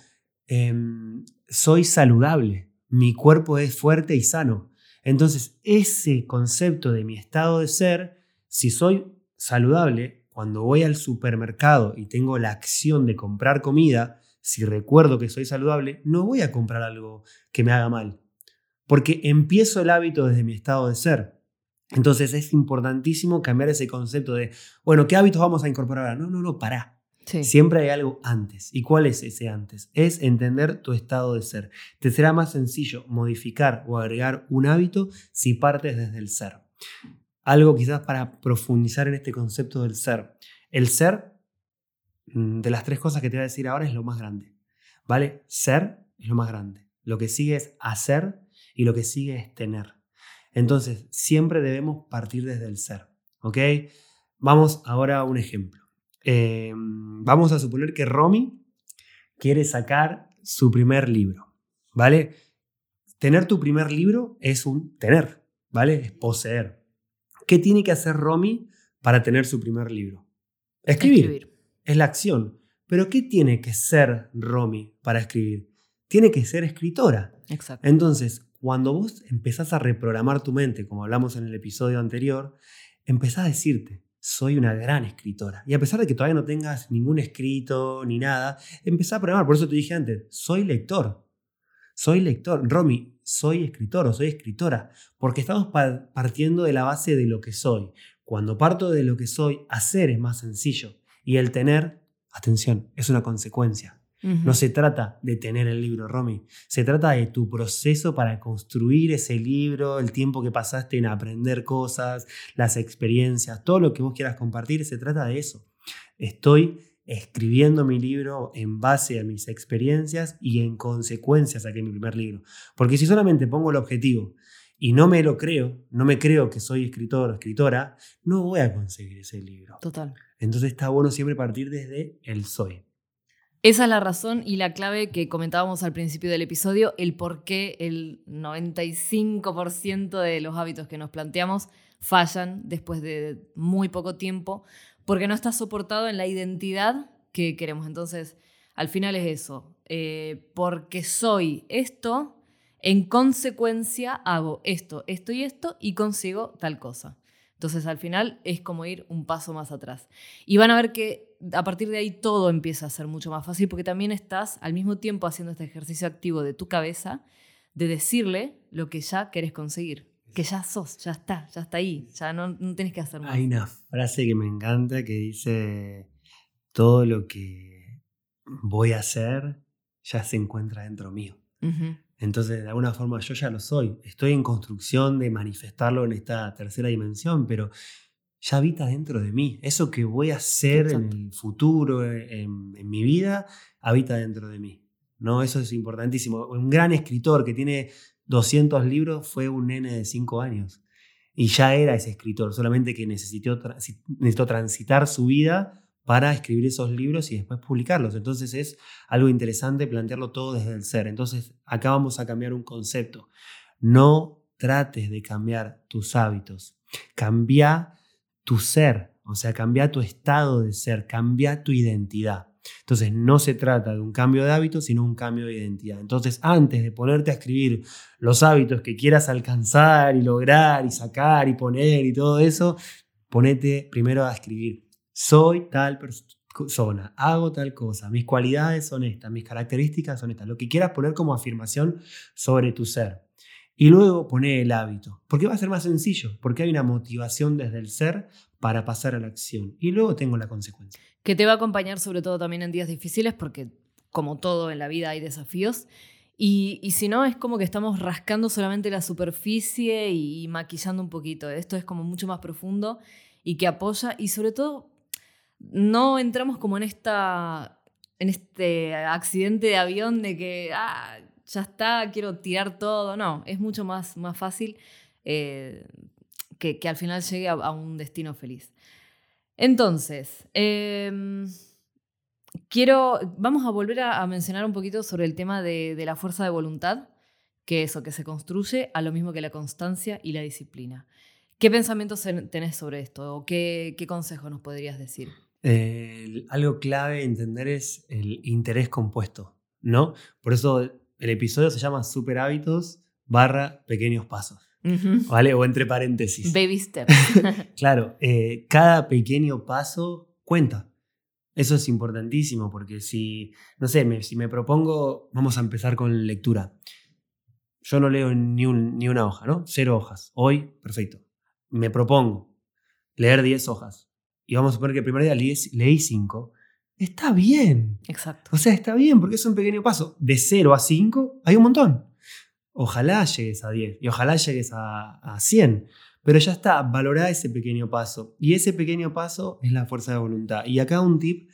em, 0.46 1.24
soy 1.48 1.82
saludable, 1.82 2.69
mi 2.90 3.14
cuerpo 3.14 3.58
es 3.58 3.78
fuerte 3.78 4.14
y 4.16 4.22
sano. 4.22 4.70
Entonces, 5.02 5.58
ese 5.62 6.26
concepto 6.26 6.92
de 6.92 7.04
mi 7.04 7.16
estado 7.16 7.60
de 7.60 7.68
ser, 7.68 8.18
si 8.48 8.70
soy 8.70 9.06
saludable, 9.36 10.26
cuando 10.28 10.62
voy 10.62 10.82
al 10.82 10.96
supermercado 10.96 11.94
y 11.96 12.06
tengo 12.06 12.38
la 12.38 12.50
acción 12.50 13.06
de 13.06 13.16
comprar 13.16 13.62
comida, 13.62 14.20
si 14.40 14.64
recuerdo 14.64 15.18
que 15.18 15.28
soy 15.28 15.44
saludable, 15.44 16.02
no 16.04 16.24
voy 16.24 16.42
a 16.42 16.52
comprar 16.52 16.82
algo 16.82 17.24
que 17.52 17.64
me 17.64 17.72
haga 17.72 17.88
mal. 17.88 18.20
Porque 18.86 19.20
empiezo 19.24 19.80
el 19.80 19.90
hábito 19.90 20.26
desde 20.26 20.44
mi 20.44 20.52
estado 20.52 20.88
de 20.88 20.94
ser. 20.94 21.40
Entonces 21.90 22.34
es 22.34 22.52
importantísimo 22.52 23.42
cambiar 23.42 23.70
ese 23.70 23.86
concepto 23.86 24.34
de, 24.34 24.52
bueno, 24.84 25.06
¿qué 25.06 25.16
hábitos 25.16 25.40
vamos 25.40 25.64
a 25.64 25.68
incorporar? 25.68 26.18
No, 26.18 26.30
no, 26.30 26.40
no, 26.40 26.58
pará. 26.58 26.99
Siempre 27.26 27.82
hay 27.82 27.88
algo 27.90 28.20
antes. 28.24 28.70
¿Y 28.72 28.82
cuál 28.82 29.06
es 29.06 29.22
ese 29.22 29.48
antes? 29.48 29.90
Es 29.94 30.20
entender 30.20 30.82
tu 30.82 30.92
estado 30.92 31.34
de 31.34 31.42
ser. 31.42 31.70
Te 31.98 32.10
será 32.10 32.32
más 32.32 32.52
sencillo 32.52 33.04
modificar 33.08 33.84
o 33.86 33.98
agregar 33.98 34.46
un 34.50 34.66
hábito 34.66 35.10
si 35.32 35.54
partes 35.54 35.96
desde 35.96 36.18
el 36.18 36.28
ser. 36.28 36.60
Algo 37.44 37.74
quizás 37.74 38.00
para 38.00 38.40
profundizar 38.40 39.06
en 39.08 39.14
este 39.14 39.32
concepto 39.32 39.82
del 39.82 39.94
ser. 39.94 40.36
El 40.70 40.88
ser, 40.88 41.34
mm, 42.26 42.60
de 42.60 42.70
las 42.70 42.84
tres 42.84 42.98
cosas 42.98 43.22
que 43.22 43.30
te 43.30 43.36
voy 43.36 43.42
a 43.42 43.44
decir 43.44 43.68
ahora, 43.68 43.86
es 43.86 43.94
lo 43.94 44.02
más 44.02 44.18
grande. 44.18 44.56
¿Vale? 45.06 45.44
Ser 45.46 45.98
es 46.18 46.28
lo 46.28 46.34
más 46.34 46.48
grande. 46.48 46.88
Lo 47.02 47.18
que 47.18 47.28
sigue 47.28 47.56
es 47.56 47.74
hacer 47.80 48.40
y 48.74 48.84
lo 48.84 48.94
que 48.94 49.04
sigue 49.04 49.36
es 49.36 49.54
tener. 49.54 49.94
Entonces, 50.52 51.06
siempre 51.10 51.60
debemos 51.60 52.06
partir 52.10 52.44
desde 52.44 52.66
el 52.66 52.76
ser. 52.76 53.08
¿Ok? 53.40 53.58
Vamos 54.38 54.82
ahora 54.84 55.18
a 55.18 55.24
un 55.24 55.38
ejemplo. 55.38 55.79
Eh, 56.24 56.72
vamos 56.74 57.52
a 57.52 57.58
suponer 57.58 57.94
que 57.94 58.04
Romy 58.04 58.60
quiere 59.38 59.64
sacar 59.64 60.28
su 60.42 60.70
primer 60.70 61.08
libro, 61.08 61.54
¿vale? 61.94 62.34
Tener 63.18 63.46
tu 63.46 63.60
primer 63.60 63.92
libro 63.92 64.36
es 64.40 64.66
un 64.66 64.96
tener, 64.98 65.44
¿vale? 65.70 65.94
Es 65.94 66.12
poseer. 66.12 66.84
¿Qué 67.46 67.58
tiene 67.58 67.82
que 67.82 67.92
hacer 67.92 68.16
Romy 68.16 68.70
para 69.02 69.22
tener 69.22 69.46
su 69.46 69.60
primer 69.60 69.90
libro? 69.90 70.26
Escribir. 70.82 71.52
Es 71.84 71.96
la 71.96 72.04
acción. 72.04 72.60
Pero 72.86 73.08
¿qué 73.08 73.22
tiene 73.22 73.60
que 73.60 73.72
ser 73.72 74.30
Romy 74.34 74.96
para 75.02 75.20
escribir? 75.20 75.70
Tiene 76.08 76.30
que 76.30 76.44
ser 76.44 76.64
escritora. 76.64 77.32
Exacto. 77.48 77.86
Entonces, 77.88 78.50
cuando 78.60 78.92
vos 78.92 79.22
empezás 79.30 79.72
a 79.72 79.78
reprogramar 79.78 80.42
tu 80.42 80.52
mente, 80.52 80.86
como 80.86 81.04
hablamos 81.04 81.36
en 81.36 81.46
el 81.46 81.54
episodio 81.54 82.00
anterior, 82.00 82.56
empezás 83.04 83.44
a 83.44 83.48
decirte, 83.48 84.02
soy 84.20 84.56
una 84.58 84.74
gran 84.74 85.04
escritora. 85.04 85.62
Y 85.66 85.74
a 85.74 85.78
pesar 85.80 85.98
de 85.98 86.06
que 86.06 86.14
todavía 86.14 86.34
no 86.34 86.44
tengas 86.44 86.90
ningún 86.90 87.18
escrito 87.18 88.04
ni 88.04 88.18
nada, 88.18 88.58
empezá 88.84 89.16
a 89.16 89.20
programar. 89.20 89.46
Por 89.46 89.56
eso 89.56 89.68
te 89.68 89.74
dije 89.76 89.94
antes, 89.94 90.26
soy 90.30 90.64
lector. 90.64 91.26
Soy 91.94 92.20
lector. 92.20 92.66
Romy, 92.70 93.18
soy 93.22 93.64
escritor 93.64 94.06
o 94.06 94.12
soy 94.12 94.28
escritora. 94.28 94.90
Porque 95.18 95.40
estamos 95.40 95.68
pa- 95.68 96.10
partiendo 96.12 96.62
de 96.64 96.72
la 96.72 96.84
base 96.84 97.16
de 97.16 97.26
lo 97.26 97.40
que 97.40 97.52
soy. 97.52 97.90
Cuando 98.24 98.56
parto 98.58 98.90
de 98.90 99.02
lo 99.02 99.16
que 99.16 99.26
soy, 99.26 99.60
hacer 99.68 100.10
es 100.10 100.18
más 100.18 100.38
sencillo. 100.38 100.96
Y 101.24 101.36
el 101.38 101.50
tener, 101.50 102.00
atención, 102.32 102.90
es 102.96 103.10
una 103.10 103.22
consecuencia. 103.22 103.99
No 104.22 104.52
se 104.52 104.68
trata 104.68 105.18
de 105.22 105.36
tener 105.36 105.66
el 105.66 105.80
libro, 105.80 106.06
Romy. 106.06 106.44
Se 106.68 106.84
trata 106.84 107.12
de 107.12 107.26
tu 107.26 107.48
proceso 107.48 108.14
para 108.14 108.38
construir 108.38 109.12
ese 109.12 109.38
libro, 109.38 109.98
el 109.98 110.12
tiempo 110.12 110.42
que 110.42 110.50
pasaste 110.50 110.98
en 110.98 111.06
aprender 111.06 111.64
cosas, 111.64 112.26
las 112.54 112.76
experiencias, 112.76 113.64
todo 113.64 113.80
lo 113.80 113.92
que 113.94 114.02
vos 114.02 114.12
quieras 114.14 114.36
compartir. 114.36 114.84
Se 114.84 114.98
trata 114.98 115.24
de 115.24 115.38
eso. 115.38 115.66
Estoy 116.18 116.78
escribiendo 117.06 117.84
mi 117.84 117.98
libro 117.98 118.52
en 118.54 118.78
base 118.78 119.18
a 119.18 119.24
mis 119.24 119.48
experiencias 119.48 120.36
y 120.40 120.60
en 120.60 120.76
consecuencia 120.76 121.58
saqué 121.58 121.82
mi 121.82 121.90
primer 121.90 122.14
libro. 122.14 122.42
Porque 122.76 122.98
si 122.98 123.06
solamente 123.06 123.46
pongo 123.46 123.70
el 123.70 123.76
objetivo 123.76 124.34
y 124.78 124.92
no 124.92 125.08
me 125.08 125.22
lo 125.22 125.36
creo, 125.36 125.84
no 125.90 126.04
me 126.04 126.18
creo 126.18 126.50
que 126.50 126.60
soy 126.60 126.84
escritor 126.84 127.30
o 127.30 127.32
escritora, 127.34 127.96
no 128.22 128.44
voy 128.44 128.60
a 128.60 128.72
conseguir 128.72 129.18
ese 129.18 129.40
libro. 129.40 129.78
Total. 129.80 130.14
Entonces 130.38 130.72
está 130.72 130.88
bueno 130.88 131.10
siempre 131.10 131.34
partir 131.34 131.70
desde 131.70 132.18
el 132.22 132.44
soy. 132.44 132.84
Esa 133.62 133.84
es 133.84 133.90
la 133.90 134.00
razón 134.00 134.42
y 134.46 134.56
la 134.56 134.72
clave 134.72 135.10
que 135.10 135.28
comentábamos 135.28 135.82
al 135.82 135.92
principio 135.92 136.30
del 136.30 136.40
episodio, 136.40 136.94
el 136.96 137.14
por 137.14 137.44
qué 137.44 137.76
el 137.78 138.24
95% 138.26 140.18
de 140.18 140.40
los 140.40 140.56
hábitos 140.56 140.88
que 140.88 140.96
nos 140.96 141.10
planteamos 141.10 141.68
fallan 142.00 142.62
después 142.64 143.02
de 143.02 143.50
muy 143.54 143.90
poco 143.90 144.16
tiempo, 144.16 144.64
porque 145.04 145.28
no 145.28 145.34
está 145.34 145.52
soportado 145.52 146.08
en 146.08 146.16
la 146.16 146.26
identidad 146.26 147.10
que 147.32 147.54
queremos. 147.56 147.86
Entonces, 147.86 148.38
al 148.74 148.88
final 148.88 149.14
es 149.14 149.26
eso, 149.26 149.76
eh, 149.84 150.50
porque 150.54 151.04
soy 151.04 151.66
esto, 151.68 152.42
en 152.80 153.04
consecuencia 153.04 154.14
hago 154.14 154.62
esto, 154.64 155.04
esto 155.06 155.32
y 155.32 155.42
esto 155.42 155.76
y 155.80 155.92
consigo 155.92 156.54
tal 156.58 156.78
cosa. 156.78 157.18
Entonces 157.60 157.84
al 157.84 157.98
final 157.98 158.40
es 158.42 158.62
como 158.62 158.86
ir 158.86 159.04
un 159.10 159.26
paso 159.26 159.52
más 159.52 159.70
atrás. 159.70 160.08
Y 160.46 160.56
van 160.56 160.70
a 160.70 160.76
ver 160.76 160.92
que 160.92 161.36
a 161.52 161.62
partir 161.62 161.90
de 161.90 161.98
ahí 161.98 162.10
todo 162.10 162.48
empieza 162.48 162.86
a 162.86 162.90
ser 162.90 163.06
mucho 163.06 163.30
más 163.30 163.44
fácil 163.44 163.68
porque 163.68 163.84
también 163.84 164.12
estás 164.12 164.56
al 164.62 164.72
mismo 164.72 164.96
tiempo 164.96 165.26
haciendo 165.26 165.52
este 165.52 165.64
ejercicio 165.64 166.06
activo 166.06 166.42
de 166.42 166.54
tu 166.54 166.68
cabeza 166.68 167.22
de 167.74 167.86
decirle 167.86 168.56
lo 168.70 168.88
que 168.88 169.02
ya 169.02 169.30
querés 169.30 169.52
conseguir. 169.52 170.10
Que 170.32 170.42
ya 170.42 170.64
sos, 170.64 170.96
ya 171.04 171.10
está, 171.10 171.48
ya 171.52 171.60
está 171.60 171.76
ahí, 171.76 172.08
ya 172.14 172.32
no, 172.32 172.48
no 172.48 172.74
tenés 172.74 172.94
que 172.94 173.02
hacer 173.02 173.20
más. 173.20 173.34
Hay 173.34 173.44
una 173.44 173.66
frase 173.66 174.24
que 174.24 174.34
me 174.34 174.46
encanta 174.46 175.04
que 175.04 175.12
dice, 175.12 176.08
todo 176.72 177.04
lo 177.04 177.26
que 177.26 178.00
voy 178.46 178.92
a 178.92 179.00
hacer 179.00 179.60
ya 180.02 180.24
se 180.24 180.36
encuentra 180.36 180.84
dentro 180.84 181.10
mío. 181.10 181.36
Entonces, 182.20 182.62
de 182.62 182.68
alguna 182.68 182.92
forma 182.92 183.18
yo 183.18 183.34
ya 183.34 183.50
lo 183.50 183.58
soy. 183.58 183.98
Estoy 184.04 184.32
en 184.32 184.42
construcción 184.42 185.18
de 185.18 185.30
manifestarlo 185.30 186.04
en 186.04 186.12
esta 186.12 186.54
tercera 186.54 186.88
dimensión, 186.88 187.46
pero 187.46 187.70
ya 188.40 188.58
habita 188.58 188.86
dentro 188.86 189.20
de 189.20 189.32
mí. 189.32 189.58
Eso 189.62 189.90
que 189.90 190.04
voy 190.04 190.30
a 190.30 190.36
hacer 190.36 190.86
Exacto. 190.86 191.16
en 191.16 191.24
el 191.24 191.32
futuro, 191.32 192.04
en, 192.04 192.74
en 192.76 192.88
mi 192.88 193.02
vida, 193.02 193.46
habita 193.80 194.16
dentro 194.16 194.48
de 194.48 194.58
mí. 194.58 194.84
¿no? 195.18 195.42
Eso 195.42 195.60
es 195.60 195.72
importantísimo. 195.72 196.46
Un 196.46 196.68
gran 196.68 196.92
escritor 196.92 197.42
que 197.42 197.54
tiene 197.54 197.90
200 198.26 198.84
libros 198.84 199.26
fue 199.26 199.48
un 199.48 199.68
nene 199.68 199.94
de 199.94 200.04
5 200.04 200.42
años. 200.42 200.82
Y 201.34 201.46
ya 201.46 201.74
era 201.74 201.94
ese 201.94 202.10
escritor, 202.10 202.52
solamente 202.52 202.92
que 202.92 203.06
necesitó, 203.06 203.58
necesitó 204.18 204.46
transitar 204.46 205.06
su 205.06 205.26
vida 205.26 205.84
para 206.10 206.32
escribir 206.32 206.66
esos 206.66 206.90
libros 206.90 207.30
y 207.30 207.36
después 207.36 207.60
publicarlos. 207.60 208.16
Entonces 208.16 208.52
es 208.54 208.76
algo 209.06 209.28
interesante 209.28 209.86
plantearlo 209.86 210.32
todo 210.32 210.54
desde 210.54 210.72
el 210.72 210.82
ser. 210.82 211.06
Entonces 211.06 211.54
acá 211.64 211.92
vamos 211.92 212.18
a 212.18 212.26
cambiar 212.26 212.52
un 212.52 212.64
concepto. 212.64 213.28
No 213.78 214.42
trates 214.56 215.08
de 215.08 215.22
cambiar 215.22 215.84
tus 215.86 216.16
hábitos. 216.16 216.76
Cambia 217.14 217.94
tu 218.42 218.58
ser, 218.58 219.14
o 219.22 219.36
sea, 219.36 219.52
cambia 219.52 219.92
tu 219.92 220.00
estado 220.00 220.62
de 220.62 220.72
ser, 220.72 221.06
cambia 221.06 221.62
tu 221.62 221.70
identidad. 221.70 222.48
Entonces 222.80 223.12
no 223.12 223.38
se 223.38 223.54
trata 223.54 223.92
de 223.92 224.00
un 224.00 224.10
cambio 224.10 224.44
de 224.44 224.50
hábitos, 224.50 224.86
sino 224.86 225.04
un 225.04 225.14
cambio 225.14 225.46
de 225.46 225.58
identidad. 225.58 226.00
Entonces 226.00 226.40
antes 226.42 226.82
de 226.82 226.90
ponerte 226.90 227.30
a 227.30 227.34
escribir 227.34 227.84
los 228.18 228.42
hábitos 228.42 228.80
que 228.80 228.96
quieras 228.96 229.28
alcanzar 229.28 230.16
y 230.16 230.22
lograr 230.22 230.84
y 230.84 230.90
sacar 230.90 231.48
y 231.48 231.54
poner 231.54 232.04
y 232.04 232.12
todo 232.12 232.40
eso, 232.40 232.76
ponete 233.28 233.88
primero 233.92 234.24
a 234.24 234.32
escribir. 234.32 234.89
Soy 235.22 235.68
tal 235.68 235.98
persona, 235.98 237.12
hago 237.14 237.52
tal 237.52 237.74
cosa, 237.74 238.08
mis 238.08 238.24
cualidades 238.24 238.88
son 238.88 239.04
estas, 239.04 239.30
mis 239.30 239.44
características 239.44 240.18
son 240.18 240.30
estas, 240.30 240.48
lo 240.48 240.56
que 240.56 240.66
quieras 240.66 240.92
poner 240.92 241.12
como 241.12 241.34
afirmación 241.34 242.00
sobre 242.34 242.72
tu 242.72 242.86
ser. 242.86 243.20
Y 243.76 243.90
luego 243.90 244.26
poner 244.26 244.60
el 244.60 244.72
hábito, 244.72 245.22
porque 245.28 245.46
va 245.46 245.52
a 245.52 245.58
ser 245.58 245.68
más 245.68 245.82
sencillo, 245.82 246.30
porque 246.40 246.62
hay 246.62 246.70
una 246.70 246.82
motivación 246.82 247.58
desde 247.58 247.78
el 247.78 247.90
ser 247.90 248.30
para 248.60 248.86
pasar 248.86 249.14
a 249.14 249.20
la 249.20 249.26
acción. 249.26 249.76
Y 249.78 249.90
luego 249.90 250.16
tengo 250.16 250.38
la 250.38 250.48
consecuencia. 250.48 250.98
que 251.22 251.36
te 251.36 251.44
va 251.44 251.52
a 251.52 251.56
acompañar 251.56 251.98
sobre 251.98 252.22
todo 252.22 252.38
también 252.38 252.62
en 252.62 252.72
días 252.72 252.88
difíciles, 252.88 253.34
porque 253.34 253.72
como 254.10 254.38
todo 254.38 254.70
en 254.70 254.78
la 254.78 254.88
vida 254.88 255.10
hay 255.10 255.20
desafíos. 255.20 255.86
Y, 256.38 256.80
y 256.82 256.92
si 256.92 257.10
no, 257.10 257.26
es 257.26 257.36
como 257.36 257.58
que 257.58 257.64
estamos 257.64 257.98
rascando 257.98 258.48
solamente 258.48 258.88
la 258.88 259.02
superficie 259.02 260.08
y, 260.12 260.48
maquillando 260.48 261.02
un 261.02 261.10
poquito. 261.10 261.50
Esto 261.50 261.76
es 261.76 261.84
como 261.84 262.04
mucho 262.04 262.26
más 262.26 262.38
profundo 262.38 263.00
y 263.44 263.58
que 263.58 263.66
apoya. 263.66 264.16
Y 264.18 264.28
sobre 264.28 264.52
todo, 264.52 264.89
no 265.60 266.18
entramos 266.18 266.58
como 266.58 266.76
en, 266.76 266.82
esta, 266.82 267.80
en 268.18 268.28
este 268.28 268.94
accidente 268.94 269.68
de 269.68 269.76
avión 269.76 270.22
de 270.22 270.36
que 270.36 270.70
ah, 270.74 271.20
ya 271.46 271.60
está, 271.62 272.10
quiero 272.12 272.38
tirar 272.38 272.78
todo. 272.78 273.16
No, 273.16 273.42
es 273.46 273.60
mucho 273.60 273.84
más, 273.84 274.16
más 274.16 274.36
fácil 274.36 274.78
eh, 275.24 275.86
que, 276.58 276.78
que 276.78 276.88
al 276.88 276.96
final 276.96 277.22
llegue 277.22 277.48
a, 277.48 277.70
un 277.70 277.96
destino 277.96 278.34
feliz. 278.34 278.72
Entonces, 279.56 280.48
em, 280.54 281.46
quiero, 282.68 283.20
vamos 283.36 283.66
a 283.66 283.70
volver 283.70 284.00
a, 284.00 284.26
mencionar 284.26 284.64
un 284.64 284.72
poquito 284.72 285.02
sobre 285.02 285.26
el 285.26 285.34
tema 285.34 285.62
de, 285.62 285.94
la 286.04 286.16
fuerza 286.16 286.44
de 286.44 286.50
voluntad, 286.50 287.08
que 287.66 287.82
eso, 287.82 288.02
que 288.02 288.12
se 288.12 288.24
construye 288.24 288.90
a 288.94 289.02
lo 289.02 289.12
mismo 289.12 289.32
que 289.32 289.40
la 289.40 289.50
constancia 289.50 290.18
y 290.22 290.32
la 290.32 290.40
disciplina. 290.40 291.06
¿Qué 291.58 291.70
pensamientos 291.70 292.24
en- 292.24 292.48
tenés 292.48 292.76
sobre 292.76 293.00
esto? 293.00 293.36
¿O 293.36 293.44
qué, 293.44 293.94
qué 293.98 294.06
consejos 294.06 294.50
nos 294.50 294.60
podrías 294.60 294.98
decir? 294.98 295.28
Eh, 295.62 296.46
algo 296.48 296.78
clave 296.80 297.22
entender 297.24 297.68
es 297.68 298.06
el 298.08 298.40
interés 298.46 298.88
compuesto, 298.88 299.56
¿no? 299.80 300.14
Por 300.40 300.52
eso 300.54 300.80
el 301.18 301.30
episodio 301.30 301.70
se 301.70 301.78
llama 301.78 302.02
Super 302.02 302.38
Hábitos 302.38 303.02
barra 303.26 303.84
Pequeños 303.86 304.26
Pasos. 304.26 304.58
¿vale? 305.28 305.52
O 305.52 305.64
entre 305.66 305.84
paréntesis. 305.84 306.52
Baby 306.54 306.78
steps. 306.78 307.14
Claro, 307.76 308.16
eh, 308.20 308.66
cada 308.68 309.08
pequeño 309.08 309.66
paso 309.66 310.34
cuenta. 310.44 310.90
Eso 311.54 311.74
es 311.74 311.88
importantísimo 311.88 312.70
porque 312.70 313.00
si, 313.00 313.52
no 313.78 313.88
sé, 313.88 314.04
me- 314.06 314.22
si 314.22 314.36
me 314.36 314.48
propongo, 314.48 315.28
vamos 315.34 315.58
a 315.58 315.60
empezar 315.60 315.96
con 315.96 316.26
lectura. 316.26 316.72
Yo 317.82 318.00
no 318.00 318.08
leo 318.08 318.34
ni, 318.34 318.64
un- 318.64 318.96
ni 318.98 319.08
una 319.08 319.26
hoja, 319.26 319.46
¿no? 319.46 319.64
Cero 319.66 319.96
hojas. 319.98 320.32
Hoy, 320.34 320.72
perfecto. 320.82 321.18
Me 321.68 321.90
propongo 321.90 322.50
leer 323.16 323.42
10 323.42 323.68
hojas. 323.68 324.09
Y 324.50 324.56
vamos 324.56 324.72
a 324.72 324.74
suponer 324.74 324.94
que 324.94 324.98
el 324.98 325.04
primer 325.04 325.22
día 325.22 325.34
leí, 325.36 325.54
leí 325.74 326.00
5. 326.00 326.52
Está 326.96 327.32
bien. 327.32 328.00
Exacto. 328.08 328.50
O 328.52 328.56
sea, 328.56 328.72
está 328.72 328.96
bien 328.96 329.20
porque 329.20 329.36
es 329.36 329.46
un 329.46 329.54
pequeño 329.54 329.80
paso. 329.80 330.16
De 330.18 330.36
0 330.36 330.74
a 330.74 330.80
5 330.80 331.42
hay 331.44 331.54
un 331.54 331.62
montón. 331.62 332.04
Ojalá 332.72 333.24
llegues 333.26 333.62
a 333.62 333.70
10 333.70 333.98
y 334.00 334.08
ojalá 334.08 334.34
llegues 334.34 334.72
a, 334.72 335.20
a 335.20 335.38
100. 335.38 335.86
Pero 336.24 336.40
ya 336.40 336.50
está, 336.50 336.82
valorá 336.82 337.30
ese 337.30 337.48
pequeño 337.48 337.88
paso. 337.90 338.34
Y 338.40 338.54
ese 338.54 338.72
pequeño 338.72 339.14
paso 339.14 339.60
es 339.62 339.70
la 339.70 339.86
fuerza 339.86 340.10
de 340.10 340.18
voluntad. 340.18 340.64
Y 340.66 340.80
acá 340.80 341.00
un 341.00 341.20
tip 341.20 341.48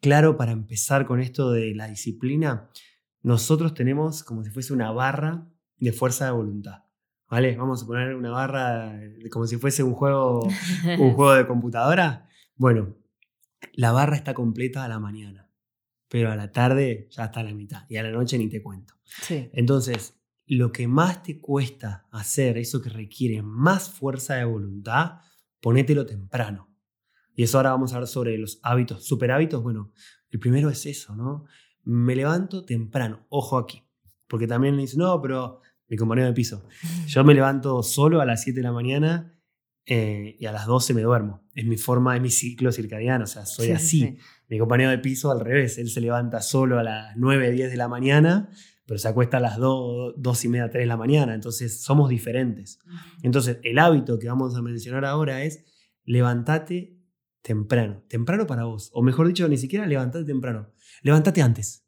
claro 0.00 0.38
para 0.38 0.52
empezar 0.52 1.04
con 1.04 1.20
esto 1.20 1.50
de 1.50 1.74
la 1.74 1.86
disciplina. 1.86 2.70
Nosotros 3.20 3.74
tenemos 3.74 4.24
como 4.24 4.42
si 4.42 4.48
fuese 4.48 4.72
una 4.72 4.90
barra 4.90 5.46
de 5.76 5.92
fuerza 5.92 6.24
de 6.24 6.30
voluntad. 6.30 6.84
¿Vale? 7.32 7.56
Vamos 7.56 7.82
a 7.82 7.86
poner 7.86 8.14
una 8.14 8.30
barra 8.30 8.92
de- 8.92 9.30
como 9.30 9.46
si 9.46 9.56
fuese 9.56 9.82
un 9.82 9.94
juego 9.94 10.40
un 11.00 11.14
juego 11.14 11.32
de 11.32 11.46
computadora. 11.46 12.28
Bueno, 12.56 12.94
la 13.72 13.90
barra 13.90 14.16
está 14.16 14.34
completa 14.34 14.84
a 14.84 14.88
la 14.88 14.98
mañana, 15.00 15.50
pero 16.10 16.30
a 16.30 16.36
la 16.36 16.52
tarde 16.52 17.08
ya 17.10 17.24
está 17.24 17.40
a 17.40 17.44
la 17.44 17.54
mitad 17.54 17.86
y 17.88 17.96
a 17.96 18.02
la 18.02 18.10
noche 18.10 18.36
ni 18.36 18.50
te 18.50 18.62
cuento. 18.62 18.92
Sí. 19.22 19.48
Entonces, 19.54 20.20
lo 20.44 20.72
que 20.72 20.86
más 20.86 21.22
te 21.22 21.40
cuesta 21.40 22.06
hacer, 22.10 22.58
eso 22.58 22.82
que 22.82 22.90
requiere 22.90 23.40
más 23.40 23.88
fuerza 23.88 24.34
de 24.34 24.44
voluntad, 24.44 25.20
ponételo 25.62 26.04
temprano. 26.04 26.68
Y 27.34 27.44
eso 27.44 27.56
ahora 27.56 27.70
vamos 27.70 27.92
a 27.92 27.96
hablar 27.96 28.08
sobre 28.08 28.36
los 28.36 28.60
hábitos, 28.62 29.06
super 29.06 29.30
hábitos. 29.30 29.62
Bueno, 29.62 29.90
el 30.30 30.38
primero 30.38 30.68
es 30.68 30.84
eso, 30.84 31.16
¿no? 31.16 31.46
Me 31.82 32.14
levanto 32.14 32.66
temprano, 32.66 33.24
ojo 33.30 33.56
aquí, 33.56 33.82
porque 34.28 34.46
también 34.46 34.76
me 34.76 34.82
dicen, 34.82 34.98
no, 34.98 35.18
pero 35.22 35.61
mi 35.92 35.98
compañero 35.98 36.26
de 36.26 36.32
piso, 36.32 36.66
yo 37.06 37.22
me 37.22 37.34
levanto 37.34 37.82
solo 37.82 38.22
a 38.22 38.24
las 38.24 38.42
7 38.42 38.60
de 38.60 38.64
la 38.64 38.72
mañana 38.72 39.38
eh, 39.84 40.36
y 40.38 40.46
a 40.46 40.52
las 40.52 40.66
12 40.66 40.94
me 40.94 41.02
duermo. 41.02 41.46
Es 41.54 41.66
mi 41.66 41.76
forma, 41.76 42.16
es 42.16 42.22
mi 42.22 42.30
ciclo 42.30 42.72
circadiano, 42.72 43.24
o 43.24 43.26
sea, 43.26 43.44
soy 43.44 43.66
Sí, 43.66 43.72
sí, 43.72 43.76
así. 43.76 44.00
sí. 44.00 44.18
Mi 44.48 44.58
compañero 44.58 44.90
de 44.90 44.98
piso 44.98 45.30
al 45.30 45.40
revés, 45.40 45.76
él 45.76 45.90
se 45.90 46.00
levanta 46.00 46.40
solo 46.40 46.78
a 46.78 46.82
las 46.82 47.14
9, 47.16 47.50
10 47.50 47.70
de 47.70 47.76
la 47.76 47.88
mañana, 47.88 48.48
pero 48.86 48.98
se 48.98 49.06
acuesta 49.08 49.36
a 49.36 49.40
las 49.40 49.58
2, 49.58 50.14
2 50.16 50.44
y 50.44 50.48
media, 50.48 50.70
3 50.70 50.82
de 50.82 50.86
la 50.86 50.96
mañana, 50.96 51.34
entonces 51.34 51.82
somos 51.82 52.08
diferentes. 52.08 52.78
Entonces, 53.22 53.58
el 53.62 53.78
hábito 53.78 54.18
que 54.18 54.28
vamos 54.28 54.56
a 54.56 54.62
mencionar 54.62 55.04
ahora 55.04 55.42
es 55.44 55.62
levántate 56.04 56.98
temprano. 57.42 58.02
Temprano 58.08 58.46
para 58.46 58.64
vos. 58.64 58.90
O 58.94 59.02
mejor 59.02 59.26
dicho, 59.28 59.46
ni 59.48 59.58
siquiera 59.58 59.86
levantate 59.86 60.24
temprano. 60.24 60.70
Levantate 61.02 61.42
antes. 61.42 61.84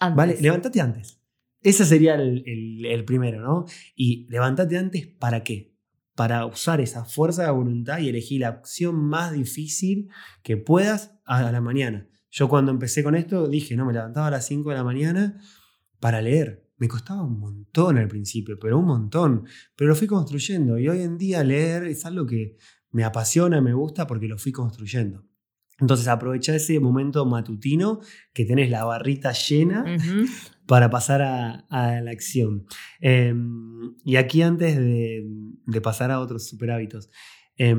Antes. 0.00 0.16
¿Vale? 0.16 0.36
Levántate 0.40 0.80
antes. 0.80 1.20
Ese 1.64 1.86
sería 1.86 2.14
el, 2.14 3.04
primero, 3.06 3.40
¿no? 3.40 3.64
Y 3.96 4.26
levántate 4.28 4.76
antes 4.76 5.06
para 5.06 5.42
qué? 5.42 5.74
Para 6.14 6.44
usar 6.44 6.82
esa 6.82 7.06
fuerza 7.06 7.44
de 7.44 7.50
voluntad 7.50 7.98
y 7.98 8.10
elegir 8.10 8.42
la 8.42 8.48
acción 8.48 8.96
más 8.96 9.32
difícil 9.32 10.10
que 10.42 10.58
puedas 10.58 11.18
a 11.24 11.50
la 11.50 11.60
mañana. 11.62 12.06
Yo 12.30 12.50
cuando 12.50 12.70
empecé 12.70 13.02
con 13.02 13.14
esto 13.14 13.48
dije, 13.48 13.76
no, 13.76 13.86
me 13.86 13.94
levantaba 13.94 14.26
a 14.26 14.30
las 14.30 14.46
5 14.46 14.68
de 14.70 14.76
la 14.76 14.84
mañana 14.84 15.40
para 16.00 16.20
leer. 16.20 16.68
Me 16.76 16.86
costaba 16.86 17.22
un 17.22 17.40
montón 17.40 17.96
al 17.96 18.08
principio, 18.08 18.58
pero 18.60 18.78
un 18.78 18.84
montón. 18.84 19.46
Pero 19.74 19.88
lo 19.88 19.96
fui 19.96 20.06
construyendo 20.06 20.78
y 20.78 20.86
hoy 20.86 21.00
en 21.00 21.16
día 21.16 21.42
leer 21.42 21.84
es 21.84 22.04
algo 22.04 22.26
que 22.26 22.58
me 22.90 23.04
apasiona, 23.04 23.62
me 23.62 23.72
gusta 23.72 24.06
porque 24.06 24.28
lo 24.28 24.36
fui 24.36 24.52
construyendo. 24.52 25.24
Entonces 25.80 26.06
aprovecha 26.08 26.54
ese 26.54 26.78
momento 26.78 27.24
matutino 27.24 28.00
que 28.32 28.44
tenés 28.44 28.70
la 28.70 28.84
barrita 28.84 29.32
llena. 29.32 29.84
Para 30.66 30.90
pasar 30.90 31.22
a, 31.22 31.64
la 31.70 32.10
acción. 32.10 32.66
Eh, 33.00 33.34
y 34.04 34.16
aquí 34.16 34.42
antes 34.42 34.76
de, 34.76 35.80
pasar 35.82 36.10
a 36.10 36.20
otros 36.20 36.48
super 36.48 36.70
hábitos, 36.70 37.10
eh, 37.56 37.76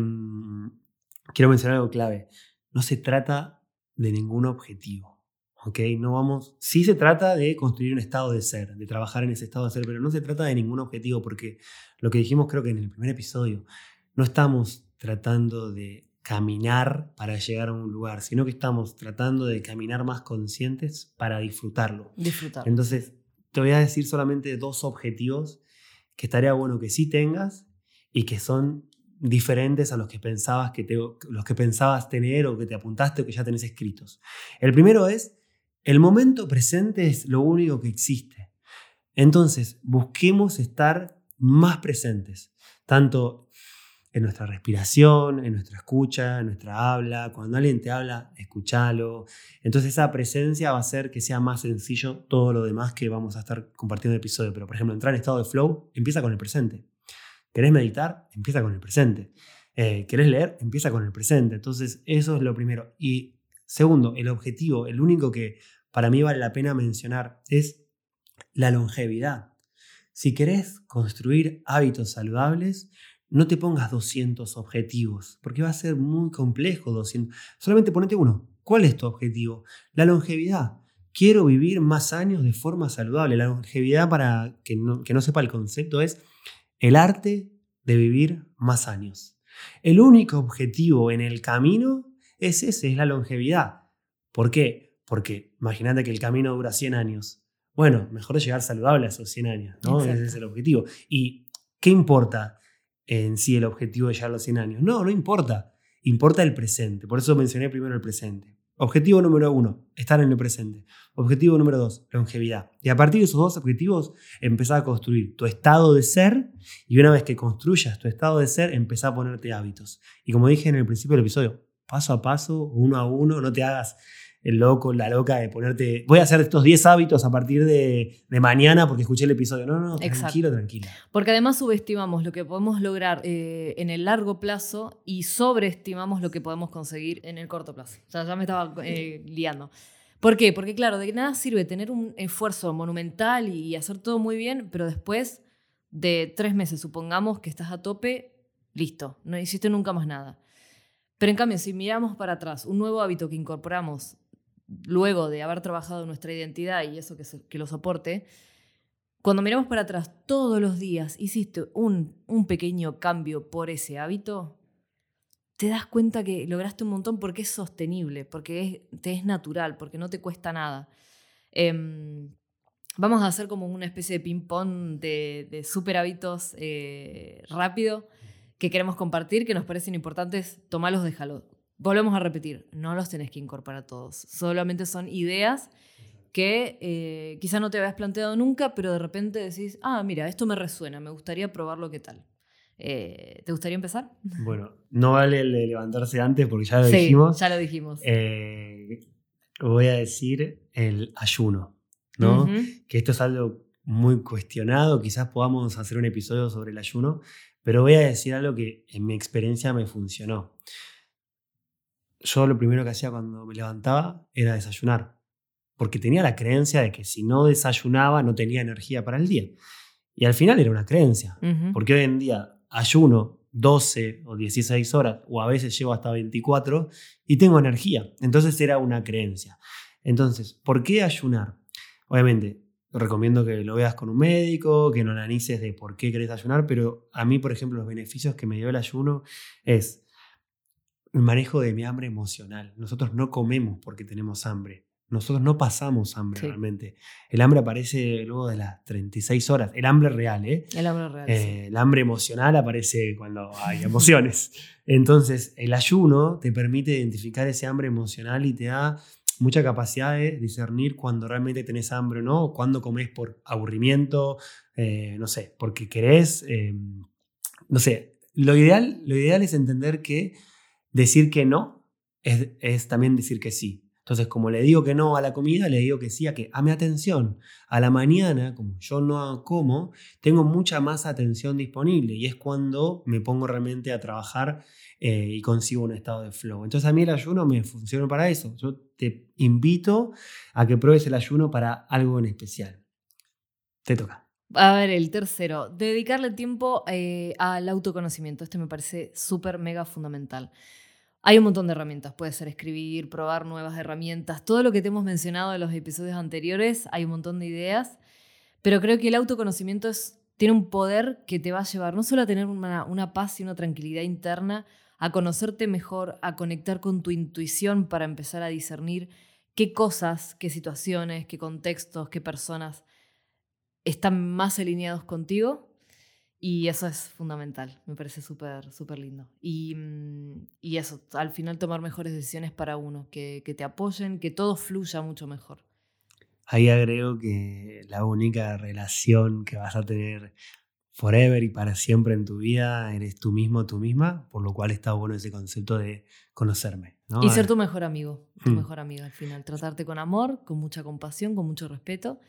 quiero 1.33 1.49
mencionar 1.49 1.77
algo 1.77 1.89
clave. 1.89 2.29
No 2.71 2.81
se 2.81 2.97
trata 2.97 3.61
de 3.95 4.11
ningún 4.11 4.45
objetivo. 4.45 5.15
¿ok? 5.65 5.79
No 5.97 6.13
vamos, 6.13 6.55
sí 6.59 6.83
se 6.83 6.93
trata 6.93 7.35
de 7.35 7.55
construir 7.55 7.93
un 7.93 7.99
estado 7.99 8.31
de 8.31 8.41
ser, 8.41 8.75
de 8.75 8.85
trabajar 8.85 9.23
en 9.23 9.31
ese 9.31 9.45
estado 9.45 9.65
de 9.65 9.71
ser, 9.71 9.83
pero 9.85 9.99
no 9.99 10.11
se 10.11 10.21
trata 10.21 10.43
de 10.43 10.53
ningún 10.53 10.79
objetivo 10.79 11.21
porque 11.21 11.57
lo 11.99 12.11
que 12.11 12.19
dijimos 12.19 12.45
creo 12.47 12.61
que 12.61 12.69
en 12.69 12.77
el 12.77 12.91
primer 12.91 13.09
episodio, 13.09 13.65
no 14.13 14.23
estamos 14.23 14.87
tratando 14.97 15.71
de 15.71 16.07
caminar 16.25 17.13
para 17.15 17.37
llegar 17.37 17.69
a 17.69 17.73
un 17.73 17.91
lugar, 17.91 18.23
sino 18.23 18.45
que 18.45 18.51
estamos 18.51 18.95
tratando 18.95 19.45
de 19.45 19.61
caminar 19.61 20.03
más 20.03 20.21
conscientes 20.21 21.13
para 21.17 21.37
disfrutarlo. 21.37 22.13
Disfrutar. 22.17 22.67
Entonces, 22.67 23.13
te 23.51 23.59
voy 23.59 23.69
a 23.69 23.77
decir 23.79 24.07
solamente 24.07 24.57
dos 24.57 24.83
objetivos 24.83 25.61
que 26.15 26.25
estaría 26.25 26.51
bueno 26.53 26.79
que 26.79 26.89
sí 26.89 27.07
tengas 27.07 27.67
y 28.11 28.23
que 28.23 28.39
son 28.39 28.89
diferentes 29.19 29.91
a 29.91 29.97
los 29.97 30.07
que 30.07 30.19
pensabas 30.19 30.71
que 30.71 30.83
te- 30.83 30.95
los 30.95 31.45
que 31.45 31.53
pensabas 31.53 32.09
tener 32.09 32.47
o 32.47 32.57
que 32.57 32.65
te 32.65 32.73
apuntaste 32.73 33.21
o 33.21 33.25
que 33.27 33.31
ya 33.31 33.43
tenés 33.43 33.63
escritos. 33.63 34.19
El 34.59 34.73
primero 34.73 35.07
es 35.07 35.37
el 35.83 35.99
momento 35.99 36.47
presente 36.47 37.05
es 37.05 37.27
lo 37.27 37.41
único 37.41 37.79
que 37.79 37.89
existe. 37.89 38.49
Entonces, 39.13 39.79
busquemos 39.83 40.57
estar 40.57 41.21
más 41.37 41.77
presentes, 41.77 42.51
tanto 42.87 43.51
en 44.15 44.23
nuestra 44.23 44.45
respiración, 44.45 45.43
en 45.43 45.55
nuestra 45.55 45.75
escucha, 45.75 46.39
en 46.39 46.45
nuestra 46.45 46.93
habla. 46.93 47.33
Cuando 47.33 47.57
alguien 47.57 47.81
te 47.81 47.91
habla, 47.91 48.31
escúchalo. 48.37 49.25
Entonces 49.61 49.91
esa 49.91 50.09
presencia 50.09 50.71
va 50.71 50.77
a 50.77 50.79
hacer 50.79 51.11
que 51.11 51.19
sea 51.19 51.41
más 51.41 51.61
sencillo 51.61 52.19
todo 52.29 52.53
lo 52.53 52.63
demás 52.63 52.93
que 52.93 53.09
vamos 53.09 53.35
a 53.35 53.39
estar 53.39 53.73
compartiendo 53.73 54.13
en 54.13 54.15
el 54.15 54.21
episodio. 54.21 54.53
Pero, 54.53 54.67
por 54.67 54.77
ejemplo, 54.77 54.93
entrar 54.93 55.13
en 55.13 55.19
estado 55.19 55.39
de 55.39 55.43
flow 55.43 55.91
empieza 55.93 56.21
con 56.21 56.31
el 56.31 56.37
presente. 56.37 56.85
¿Querés 57.53 57.73
meditar? 57.73 58.29
Empieza 58.31 58.61
con 58.61 58.73
el 58.73 58.79
presente. 58.79 59.33
Eh, 59.75 60.05
¿Querés 60.07 60.27
leer? 60.27 60.57
Empieza 60.61 60.91
con 60.91 61.03
el 61.03 61.11
presente. 61.11 61.55
Entonces 61.55 62.01
eso 62.05 62.37
es 62.37 62.41
lo 62.41 62.55
primero. 62.55 62.95
Y 62.97 63.35
segundo, 63.65 64.13
el 64.15 64.29
objetivo, 64.29 64.87
el 64.87 65.01
único 65.01 65.29
que 65.29 65.59
para 65.91 66.09
mí 66.09 66.23
vale 66.23 66.39
la 66.39 66.53
pena 66.53 66.73
mencionar 66.73 67.41
es 67.49 67.83
la 68.53 68.71
longevidad. 68.71 69.51
Si 70.13 70.33
querés 70.33 70.79
construir 70.87 71.61
hábitos 71.65 72.13
saludables, 72.13 72.89
no 73.35 73.47
te 73.47 73.57
pongas 73.57 73.91
200 73.91 74.55
objetivos, 74.55 75.39
porque 75.43 75.61
va 75.61 75.67
a 75.67 75.73
ser 75.73 75.97
muy 75.97 76.31
complejo 76.31 76.93
200. 76.93 77.35
Solamente 77.59 77.91
ponete 77.91 78.15
uno. 78.15 78.47
¿Cuál 78.63 78.85
es 78.85 78.95
tu 78.95 79.07
objetivo? 79.07 79.65
La 79.91 80.05
longevidad. 80.05 80.77
Quiero 81.11 81.43
vivir 81.43 81.81
más 81.81 82.13
años 82.13 82.43
de 82.43 82.53
forma 82.53 82.87
saludable. 82.87 83.35
La 83.35 83.47
longevidad, 83.47 84.07
para 84.07 84.57
que 84.63 84.77
no, 84.77 85.03
que 85.03 85.13
no 85.13 85.19
sepa 85.19 85.41
el 85.41 85.49
concepto, 85.49 85.99
es 85.99 86.21
el 86.79 86.95
arte 86.95 87.51
de 87.83 87.97
vivir 87.97 88.47
más 88.55 88.87
años. 88.87 89.37
El 89.83 89.99
único 89.99 90.39
objetivo 90.39 91.11
en 91.11 91.19
el 91.19 91.41
camino 91.41 92.09
es 92.37 92.63
ese, 92.63 92.89
es 92.89 92.95
la 92.95 93.05
longevidad. 93.05 93.81
¿Por 94.31 94.49
qué? 94.49 94.97
Porque 95.05 95.53
imagínate 95.59 96.05
que 96.05 96.11
el 96.11 96.19
camino 96.19 96.55
dura 96.55 96.71
100 96.71 96.93
años. 96.93 97.43
Bueno, 97.73 98.07
mejor 98.13 98.39
llegar 98.39 98.61
saludable 98.61 99.07
a 99.07 99.09
esos 99.09 99.29
100 99.29 99.47
años, 99.47 99.77
¿no? 99.83 99.99
Exacto. 99.99 100.13
Ese 100.13 100.25
es 100.25 100.35
el 100.35 100.45
objetivo. 100.45 100.85
¿Y 101.09 101.47
qué 101.81 101.89
importa 101.89 102.59
en 103.07 103.37
sí 103.37 103.55
el 103.55 103.65
objetivo 103.65 104.07
de 104.07 104.13
llegar 104.13 104.29
a 104.29 104.33
los 104.33 104.43
100 104.43 104.57
años? 104.57 104.81
No, 104.81 105.03
no 105.03 105.09
importa. 105.09 105.73
Importa 106.01 106.43
el 106.43 106.53
presente. 106.53 107.07
Por 107.07 107.19
eso 107.19 107.35
mencioné 107.35 107.69
primero 107.69 107.95
el 107.95 108.01
presente. 108.01 108.55
Objetivo 108.77 109.21
número 109.21 109.53
uno, 109.53 109.87
estar 109.95 110.19
en 110.19 110.29
el 110.29 110.37
presente. 110.37 110.85
Objetivo 111.13 111.57
número 111.57 111.77
dos, 111.77 112.05
longevidad. 112.11 112.71
Y 112.81 112.89
a 112.89 112.97
partir 112.97 113.21
de 113.21 113.25
esos 113.25 113.39
dos 113.39 113.55
objetivos, 113.55 114.11
empezar 114.41 114.81
a 114.81 114.83
construir 114.83 115.37
tu 115.37 115.45
estado 115.45 115.93
de 115.93 116.03
ser 116.03 116.51
y 116.85 116.99
una 116.99 117.11
vez 117.11 117.23
que 117.23 117.37
construyas 117.37 117.97
tu 117.99 118.09
estado 118.09 118.39
de 118.39 118.47
ser, 118.47 118.73
empezar 118.73 119.13
a 119.13 119.15
ponerte 119.15 119.53
hábitos. 119.53 120.01
Y 120.25 120.33
como 120.33 120.49
dije 120.49 120.67
en 120.67 120.75
el 120.75 120.85
principio 120.85 121.15
del 121.15 121.21
episodio, 121.21 121.65
paso 121.87 122.11
a 122.11 122.21
paso, 122.21 122.65
uno 122.65 122.97
a 122.97 123.05
uno, 123.05 123.39
no 123.39 123.53
te 123.53 123.63
hagas 123.63 123.95
el 124.45 124.57
loco, 124.57 124.93
la 124.93 125.09
loca 125.09 125.37
de 125.37 125.49
ponerte, 125.49 126.05
voy 126.07 126.19
a 126.19 126.21
hacer 126.21 126.39
estos 126.39 126.61
10 126.61 126.85
hábitos 126.85 127.25
a 127.25 127.31
partir 127.31 127.65
de, 127.65 128.15
de 128.29 128.39
mañana 128.39 128.87
porque 128.87 129.01
escuché 129.01 129.25
el 129.25 129.31
episodio. 129.31 129.65
No, 129.65 129.79
no, 129.79 129.97
tranquilo, 129.97 130.51
tranquila. 130.51 130.87
Porque 131.11 131.31
además 131.31 131.57
subestimamos 131.57 132.23
lo 132.23 132.31
que 132.31 132.45
podemos 132.45 132.79
lograr 132.79 133.21
eh, 133.23 133.73
en 133.77 133.89
el 133.89 134.05
largo 134.05 134.39
plazo 134.39 135.01
y 135.03 135.23
sobreestimamos 135.23 136.21
lo 136.21 136.29
que 136.29 136.41
podemos 136.41 136.69
conseguir 136.69 137.21
en 137.23 137.39
el 137.39 137.47
corto 137.47 137.73
plazo. 137.73 137.97
O 138.07 138.11
sea, 138.11 138.23
ya 138.23 138.35
me 138.35 138.43
estaba 138.43 138.71
eh, 138.83 139.23
liando. 139.25 139.71
¿Por 140.19 140.37
qué? 140.37 140.53
Porque 140.53 140.75
claro, 140.75 140.99
de 140.99 141.11
nada 141.11 141.33
sirve 141.33 141.65
tener 141.65 141.89
un 141.89 142.13
esfuerzo 142.15 142.71
monumental 142.71 143.49
y 143.49 143.75
hacer 143.75 143.97
todo 143.97 144.19
muy 144.19 144.37
bien, 144.37 144.69
pero 144.71 144.85
después 144.85 145.41
de 145.89 146.31
tres 146.37 146.53
meses, 146.53 146.79
supongamos 146.79 147.39
que 147.39 147.49
estás 147.49 147.71
a 147.71 147.81
tope, 147.81 148.35
listo, 148.75 149.17
no 149.23 149.39
hiciste 149.39 149.71
nunca 149.71 149.91
más 149.91 150.05
nada. 150.05 150.37
Pero 151.17 151.29
en 151.29 151.37
cambio, 151.37 151.57
si 151.57 151.73
miramos 151.73 152.15
para 152.15 152.33
atrás, 152.33 152.65
un 152.65 152.77
nuevo 152.77 153.01
hábito 153.01 153.29
que 153.29 153.35
incorporamos 153.35 154.17
luego 154.67 155.29
de 155.29 155.43
haber 155.43 155.61
trabajado 155.61 156.05
nuestra 156.05 156.33
identidad 156.33 156.83
y 156.83 156.97
eso 156.97 157.15
que, 157.15 157.57
lo 157.57 157.67
soporte, 157.67 158.25
cuando 159.21 159.41
miramos 159.41 159.67
para 159.67 159.81
atrás 159.81 160.11
todos 160.25 160.61
los 160.61 160.79
días 160.79 161.15
hiciste 161.19 161.65
un, 161.73 162.15
pequeño 162.47 162.99
cambio 162.99 163.49
por 163.49 163.69
ese 163.69 163.97
hábito, 163.97 164.59
te 165.57 165.69
das 165.69 165.85
cuenta 165.85 166.23
que 166.23 166.47
lograste 166.47 166.83
un 166.83 166.89
montón 166.89 167.19
porque 167.19 167.43
es 167.43 167.49
sostenible, 167.49 168.25
porque 168.25 168.61
es, 168.91 169.01
te 169.01 169.13
es 169.13 169.25
natural, 169.25 169.77
porque 169.77 169.97
no 169.97 170.09
te 170.09 170.19
cuesta 170.19 170.51
nada. 170.51 170.89
Em, 171.51 172.35
vamos 172.97 173.21
a 173.21 173.27
hacer 173.27 173.47
como 173.47 173.67
una 173.67 173.85
especie 173.85 174.17
de 174.17 174.23
ping-pong 174.23 174.99
de, 174.99 175.47
de 175.49 175.63
super 175.63 175.97
hábitos 175.97 176.53
eh, 176.57 177.41
rápido 177.49 178.07
que 178.57 178.69
queremos 178.69 178.95
compartir, 178.95 179.45
que 179.45 179.53
nos 179.53 179.65
parecen 179.65 179.95
importantes, 179.95 180.59
tomalos, 180.69 181.03
déjalos. 181.03 181.43
Volvemos 181.77 182.13
a 182.13 182.19
repetir, 182.19 182.67
no 182.71 182.95
los 182.95 183.09
tenés 183.09 183.29
que 183.31 183.39
incorporar 183.39 183.85
todos, 183.85 184.15
solamente 184.15 184.85
son 184.85 185.09
ideas 185.09 185.69
que 186.31 186.77
eh, 186.81 187.37
quizá 187.39 187.59
no 187.59 187.69
te 187.69 187.77
habías 187.77 187.93
planteado 187.93 188.35
nunca, 188.35 188.75
pero 188.75 188.91
de 188.91 188.99
repente 188.99 189.39
decís, 189.39 189.77
ah, 189.81 190.03
mira, 190.03 190.27
esto 190.27 190.45
me 190.45 190.55
resuena, 190.55 190.99
me 190.99 191.09
gustaría 191.09 191.53
probarlo, 191.53 191.89
¿qué 191.89 191.99
tal? 191.99 192.25
Eh, 192.77 193.41
¿Te 193.45 193.51
gustaría 193.51 193.75
empezar? 193.75 194.11
Bueno, 194.43 194.75
no 194.89 195.13
vale 195.13 195.39
el 195.39 195.53
de 195.53 195.67
levantarse 195.67 196.19
antes 196.19 196.47
porque 196.47 196.65
ya 196.65 196.79
lo 196.79 196.87
sí, 196.87 196.97
dijimos. 196.97 197.39
ya 197.39 197.49
lo 197.49 197.57
dijimos. 197.57 198.01
Eh, 198.03 198.99
voy 199.61 199.87
a 199.87 199.93
decir 199.93 200.67
el 200.73 201.13
ayuno, 201.15 201.77
¿no? 202.17 202.43
Ujú. 202.43 202.57
Que 202.87 202.97
esto 202.97 203.11
es 203.11 203.21
algo 203.21 203.63
muy 203.83 204.21
cuestionado, 204.23 205.01
quizás 205.01 205.29
podamos 205.29 205.77
hacer 205.77 205.97
un 205.97 206.05
episodio 206.05 206.49
sobre 206.49 206.71
el 206.71 206.77
ayuno, 206.77 207.21
pero 207.63 207.81
voy 207.81 207.93
a 207.93 207.99
decir 208.01 208.33
algo 208.33 208.53
que 208.55 208.85
en 208.89 209.05
mi 209.05 209.13
experiencia 209.13 209.73
me 209.73 209.85
funcionó. 209.85 210.53
Yo 212.25 212.47
lo 212.47 212.57
primero 212.57 212.83
que 212.83 212.89
hacía 212.89 213.11
cuando 213.11 213.45
me 213.45 213.53
levantaba 213.53 214.27
era 214.33 214.55
desayunar, 214.55 215.19
porque 215.77 215.99
tenía 215.99 216.23
la 216.23 216.35
creencia 216.35 216.81
de 216.81 216.91
que 216.91 217.05
si 217.05 217.23
no 217.23 217.45
desayunaba 217.45 218.23
no 218.23 218.33
tenía 218.33 218.61
energía 218.61 219.05
para 219.05 219.17
el 219.17 219.27
día. 219.27 219.43
Y 220.15 220.25
al 220.25 220.33
final 220.33 220.59
era 220.59 220.71
una 220.71 220.85
creencia, 220.85 221.37
porque 221.71 221.93
hoy 221.93 222.01
en 222.01 222.19
día 222.19 222.57
ayuno 222.69 223.41
12 223.51 224.23
o 224.25 224.35
16 224.35 224.93
horas, 224.95 225.19
o 225.27 225.41
a 225.41 225.47
veces 225.47 225.77
llego 225.77 225.93
hasta 225.93 226.11
24, 226.11 226.89
y 227.25 227.37
tengo 227.37 227.59
energía. 227.59 228.11
Entonces 228.19 228.59
era 228.59 228.77
una 228.79 229.03
creencia. 229.03 229.57
Entonces, 230.03 230.53
¿por 230.53 230.83
qué 230.83 231.03
ayunar? 231.03 231.57
Obviamente, 232.07 232.61
recomiendo 232.91 233.45
que 233.45 233.63
lo 233.63 233.75
veas 233.75 233.95
con 233.95 234.09
un 234.09 234.17
médico, 234.17 234.91
que 234.91 235.03
no 235.03 235.11
analices 235.11 235.61
de 235.61 235.73
por 235.73 235.95
qué 235.95 236.11
querés 236.11 236.29
ayunar, 236.31 236.65
pero 236.65 237.09
a 237.13 237.23
mí, 237.25 237.39
por 237.39 237.51
ejemplo, 237.51 237.77
los 237.77 237.87
beneficios 237.87 238.35
que 238.35 238.45
me 238.45 238.55
dio 238.55 238.69
el 238.69 238.75
ayuno 238.75 239.23
es 239.63 240.04
el 241.15 241.21
manejo 241.21 241.61
de 241.61 241.73
mi 241.73 241.83
hambre 241.85 242.07
emocional. 242.07 242.73
Nosotros 242.77 243.13
no 243.13 243.29
comemos 243.31 243.79
porque 243.81 244.03
tenemos 244.03 244.45
hambre. 244.45 244.85
Nosotros 245.07 245.41
no 245.41 245.57
pasamos 245.57 246.17
hambre 246.17 246.41
Sí. 246.41 246.47
realmente. 246.47 246.95
El 247.29 247.41
hambre 247.41 247.59
aparece 247.59 248.23
luego 248.25 248.47
de 248.47 248.57
las 248.57 248.83
36 248.85 249.49
horas. 249.51 249.71
El 249.75 249.85
hambre 249.85 250.09
real, 250.09 250.45
¿eh? 250.45 250.65
El 250.75 250.87
hambre 250.87 251.09
real. 251.09 251.27
sí. 251.27 251.33
Eh, 251.33 251.67
el 251.67 251.77
hambre 251.77 252.01
emocional 252.01 252.55
aparece 252.55 253.15
cuando 253.17 253.51
hay 253.55 253.83
emociones. 253.83 254.51
Entonces, 254.85 255.53
el 255.57 255.73
ayuno 255.73 256.39
te 256.39 256.51
permite 256.51 256.97
identificar 256.97 257.47
ese 257.47 257.65
hambre 257.67 257.87
emocional 257.87 258.45
y 258.45 258.53
te 258.53 258.65
da 258.65 258.97
mucha 259.39 259.61
capacidad 259.63 260.15
de 260.17 260.37
discernir 260.37 260.95
cuando 260.95 261.27
realmente 261.27 261.63
tenés 261.63 261.91
hambre 261.91 262.21
o 262.21 262.23
no, 262.23 262.43
o 262.45 262.53
cuando 262.53 262.81
comes 262.81 263.09
por 263.09 263.41
aburrimiento, 263.45 264.37
eh, 264.75 265.17
no 265.19 265.27
sé, 265.27 265.53
porque 265.59 265.87
querés, 265.87 266.43
eh, 266.47 266.73
no 267.69 267.79
sé. 267.79 268.17
Lo 268.33 268.55
ideal, 268.55 269.01
lo 269.05 269.15
ideal 269.15 269.43
es 269.43 269.53
entender 269.53 270.01
que 270.01 270.33
decir 270.95 271.29
que 271.29 271.45
no 271.45 271.85
es, 272.23 272.51
es 272.61 272.87
también 272.87 273.15
decir 273.15 273.39
que 273.39 273.51
sí. 273.51 273.85
Entonces, 273.99 274.27
como 274.27 274.51
le 274.51 274.61
digo 274.61 274.83
que 274.83 274.93
no 274.93 275.17
a 275.17 275.21
la 275.21 275.33
comida, 275.33 275.67
le 275.67 275.79
digo 275.79 275.97
que 275.97 276.11
sí 276.11 276.27
a 276.27 276.35
que, 276.35 276.51
a 276.53 276.61
mi 276.61 276.69
atención. 276.69 277.39
A 277.67 277.79
la 277.79 277.89
mañana, 277.89 278.53
como 278.53 278.77
yo 278.79 279.01
no 279.01 279.43
como, 279.43 279.93
tengo 280.21 280.43
mucha 280.43 280.79
más 280.79 281.07
atención 281.07 281.57
disponible 281.57 282.13
y 282.13 282.27
es 282.27 282.35
cuando 282.35 283.01
me 283.07 283.19
pongo 283.19 283.47
realmente 283.47 283.91
a 283.91 283.99
trabajar 283.99 284.63
eh, 284.99 285.27
y 285.31 285.41
consigo 285.41 285.83
un 285.83 285.91
estado 285.91 286.21
de 286.21 286.31
flow. 286.31 286.63
Entonces 286.63 286.87
a 286.87 286.93
mí 286.93 287.01
el 287.01 287.09
ayuno 287.09 287.47
me 287.47 287.63
funciona 287.63 288.07
para 288.07 288.29
eso. 288.29 288.55
Yo 288.57 288.75
te 288.95 289.31
invito 289.37 290.11
a 290.53 290.67
que 290.67 290.77
pruebes 290.77 291.07
el 291.07 291.15
ayuno 291.15 291.49
para 291.49 291.73
algo 291.73 292.19
en 292.19 292.25
especial. 292.25 292.79
Te 293.83 293.95
toca. 293.95 294.29
A 294.53 294.75
ver, 294.75 294.91
el 294.91 295.09
tercero, 295.09 295.69
dedicarle 295.69 296.29
tiempo 296.29 296.83
eh, 296.87 297.33
al 297.39 297.67
autoconocimiento. 297.67 298.43
Este 298.43 298.59
me 298.59 298.67
parece 298.67 299.11
súper, 299.15 299.57
mega 299.57 299.83
fundamental. 299.83 300.51
Hay 301.27 301.39
un 301.39 301.43
montón 301.43 301.65
de 301.65 301.71
herramientas, 301.71 302.13
puede 302.13 302.31
ser 302.31 302.47
escribir, 302.47 303.09
probar 303.09 303.47
nuevas 303.47 303.75
herramientas, 303.79 304.45
todo 304.45 304.61
lo 304.61 304.71
que 304.71 304.83
te 304.83 304.89
hemos 304.89 305.03
mencionado 305.03 305.55
en 305.55 305.59
los 305.59 305.73
episodios 305.73 306.15
anteriores, 306.15 306.87
hay 306.91 307.05
un 307.05 307.09
montón 307.09 307.39
de 307.39 307.47
ideas, 307.47 307.97
pero 308.61 308.79
creo 308.79 308.99
que 308.99 309.07
el 309.07 309.15
autoconocimiento 309.15 309.89
tiene 310.37 310.51
un 310.51 310.69
poder 310.69 311.23
que 311.25 311.39
te 311.39 311.51
va 311.51 311.61
a 311.61 311.63
llevar 311.63 311.95
no 311.95 312.03
solo 312.03 312.21
a 312.21 312.25
tener 312.27 312.45
una, 312.45 312.85
una 312.85 313.11
paz 313.11 313.39
y 313.39 313.43
una 313.43 313.55
tranquilidad 313.55 314.03
interna, 314.03 314.67
a 314.99 315.11
conocerte 315.11 315.65
mejor, 315.65 316.19
a 316.21 316.35
conectar 316.35 316.79
con 316.79 317.01
tu 317.01 317.09
intuición 317.09 317.87
para 317.87 318.05
empezar 318.05 318.43
a 318.43 318.49
discernir 318.49 319.09
qué 319.55 319.73
cosas, 319.73 320.35
qué 320.35 320.51
situaciones, 320.51 321.25
qué 321.25 321.39
contextos, 321.39 322.07
qué 322.09 322.21
personas 322.21 322.83
están 323.83 324.29
más 324.29 324.59
alineados 324.59 325.03
contigo 325.03 325.74
y 326.39 326.67
eso 326.67 326.85
es 326.87 327.09
fundamental, 327.09 327.81
me 327.85 327.95
parece 327.95 328.21
súper, 328.21 328.71
súper 328.71 328.99
lindo. 328.99 329.27
Y, 329.41 329.73
mm, 329.75 330.47
y 330.61 330.77
eso, 330.77 331.01
al 331.13 331.31
final 331.31 331.57
tomar 331.57 331.81
mejores 331.81 332.13
decisiones 332.13 332.51
para 332.51 332.77
uno, 332.77 333.07
que, 333.11 333.41
que 333.45 333.53
te 333.53 333.63
apoyen, 333.63 334.19
que 334.19 334.31
todo 334.31 334.55
fluya 334.55 335.01
mucho 335.01 335.27
mejor. 335.27 335.63
Ahí 336.45 336.69
agrego 336.69 337.17
que 337.17 337.81
la 337.87 338.05
única 338.05 338.57
relación 338.57 339.45
que 339.45 339.57
vas 339.57 339.75
a 339.75 339.83
tener 339.83 340.33
forever 340.91 341.43
y 341.43 341.49
para 341.49 341.75
siempre 341.75 342.13
en 342.13 342.23
tu 342.25 342.37
vida 342.37 342.93
eres 342.95 343.19
tú 343.19 343.31
mismo, 343.31 343.65
tú 343.65 343.79
misma, 343.79 344.29
por 344.29 344.43
lo 344.43 344.53
cual 344.53 344.71
está 344.71 344.93
bueno 344.93 345.15
ese 345.15 345.31
concepto 345.31 345.77
de 345.77 346.05
conocerme. 346.33 346.97
¿no? 347.09 347.23
Y 347.23 347.29
ser 347.31 347.47
tu 347.47 347.55
mejor 347.55 347.83
amigo, 347.83 348.27
tu 348.43 348.51
Hmm. 348.51 348.57
mejor 348.57 348.79
amiga 348.79 349.05
al 349.05 349.11
final. 349.11 349.43
Tratarte 349.43 349.85
con 349.85 349.97
amor, 349.99 350.43
con 350.45 350.57
mucha 350.59 350.83
compasión, 350.83 351.35
con 351.35 351.47
mucho 351.47 351.67
respeto 351.67 352.19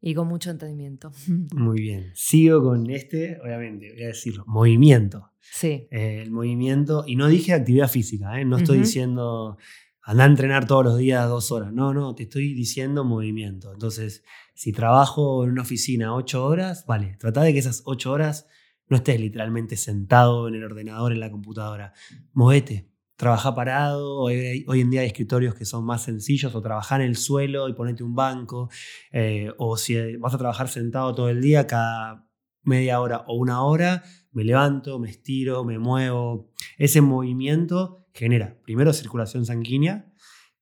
y 0.00 0.14
con 0.14 0.28
mucho 0.28 0.50
entendimiento. 0.50 1.12
Muy 1.54 1.80
bien. 1.80 2.10
Sigo 2.14 2.62
con 2.62 2.88
este, 2.90 3.38
obviamente, 3.42 3.92
voy 3.92 4.04
a 4.04 4.08
decirlo, 4.08 4.44
movimiento. 4.46 5.30
Sí, 5.40 5.88
Eh, 5.90 6.20
el 6.22 6.30
movimiento, 6.30 7.04
y 7.06 7.16
no 7.16 7.26
dije 7.26 7.52
actividad 7.52 7.88
física, 7.88 8.40
¿eh? 8.40 8.44
no 8.44 8.58
estoy 8.58 8.78
diciendo 8.78 9.58
anda 10.02 10.24
a 10.24 10.26
entrenar 10.26 10.66
todos 10.66 10.84
los 10.84 10.98
días 10.98 11.28
dos 11.28 11.52
horas, 11.52 11.72
no, 11.72 11.94
no, 11.94 12.14
te 12.14 12.24
estoy 12.24 12.54
diciendo 12.54 13.04
movimiento. 13.04 13.72
Entonces, 13.72 14.24
si 14.54 14.72
trabajo 14.72 15.44
en 15.44 15.50
una 15.50 15.62
oficina 15.62 16.14
ocho 16.14 16.44
horas, 16.44 16.84
vale, 16.86 17.16
trata 17.18 17.42
de 17.42 17.52
que 17.52 17.58
esas 17.58 17.82
ocho 17.84 18.12
horas 18.12 18.46
no 18.88 18.96
estés 18.96 19.20
literalmente 19.20 19.76
sentado 19.76 20.48
en 20.48 20.56
el 20.56 20.64
ordenador, 20.64 21.12
en 21.12 21.20
la 21.20 21.30
computadora. 21.30 21.92
Movete, 22.32 22.89
trabaja 23.20 23.54
parado, 23.54 24.20
hoy, 24.20 24.64
en 24.66 24.88
día 24.88 25.02
hay 25.02 25.08
escritorios 25.08 25.54
que 25.54 25.66
son 25.66 25.84
más 25.84 26.04
sencillos, 26.04 26.54
o 26.54 26.62
trabajar 26.62 27.02
en 27.02 27.08
el 27.08 27.16
suelo 27.16 27.68
y 27.68 27.74
ponete 27.74 28.02
un 28.02 28.14
banco, 28.14 28.70
eh, 29.12 29.52
o 29.58 29.76
si 29.76 30.16
vas 30.16 30.32
a 30.32 30.38
trabajar 30.38 30.68
sentado 30.68 31.14
todo 31.14 31.28
el 31.28 31.42
día, 31.42 31.66
cada 31.66 32.26
media 32.62 32.98
hora 32.98 33.24
o 33.26 33.36
una 33.36 33.62
hora, 33.62 34.04
me 34.32 34.42
levanto, 34.42 34.98
me 34.98 35.10
estiro, 35.10 35.64
me 35.64 35.78
muevo. 35.78 36.50
Ese 36.78 37.02
movimiento 37.02 38.06
genera 38.14 38.56
primero 38.62 38.90
circulación 38.94 39.44
sanguínea, 39.44 40.10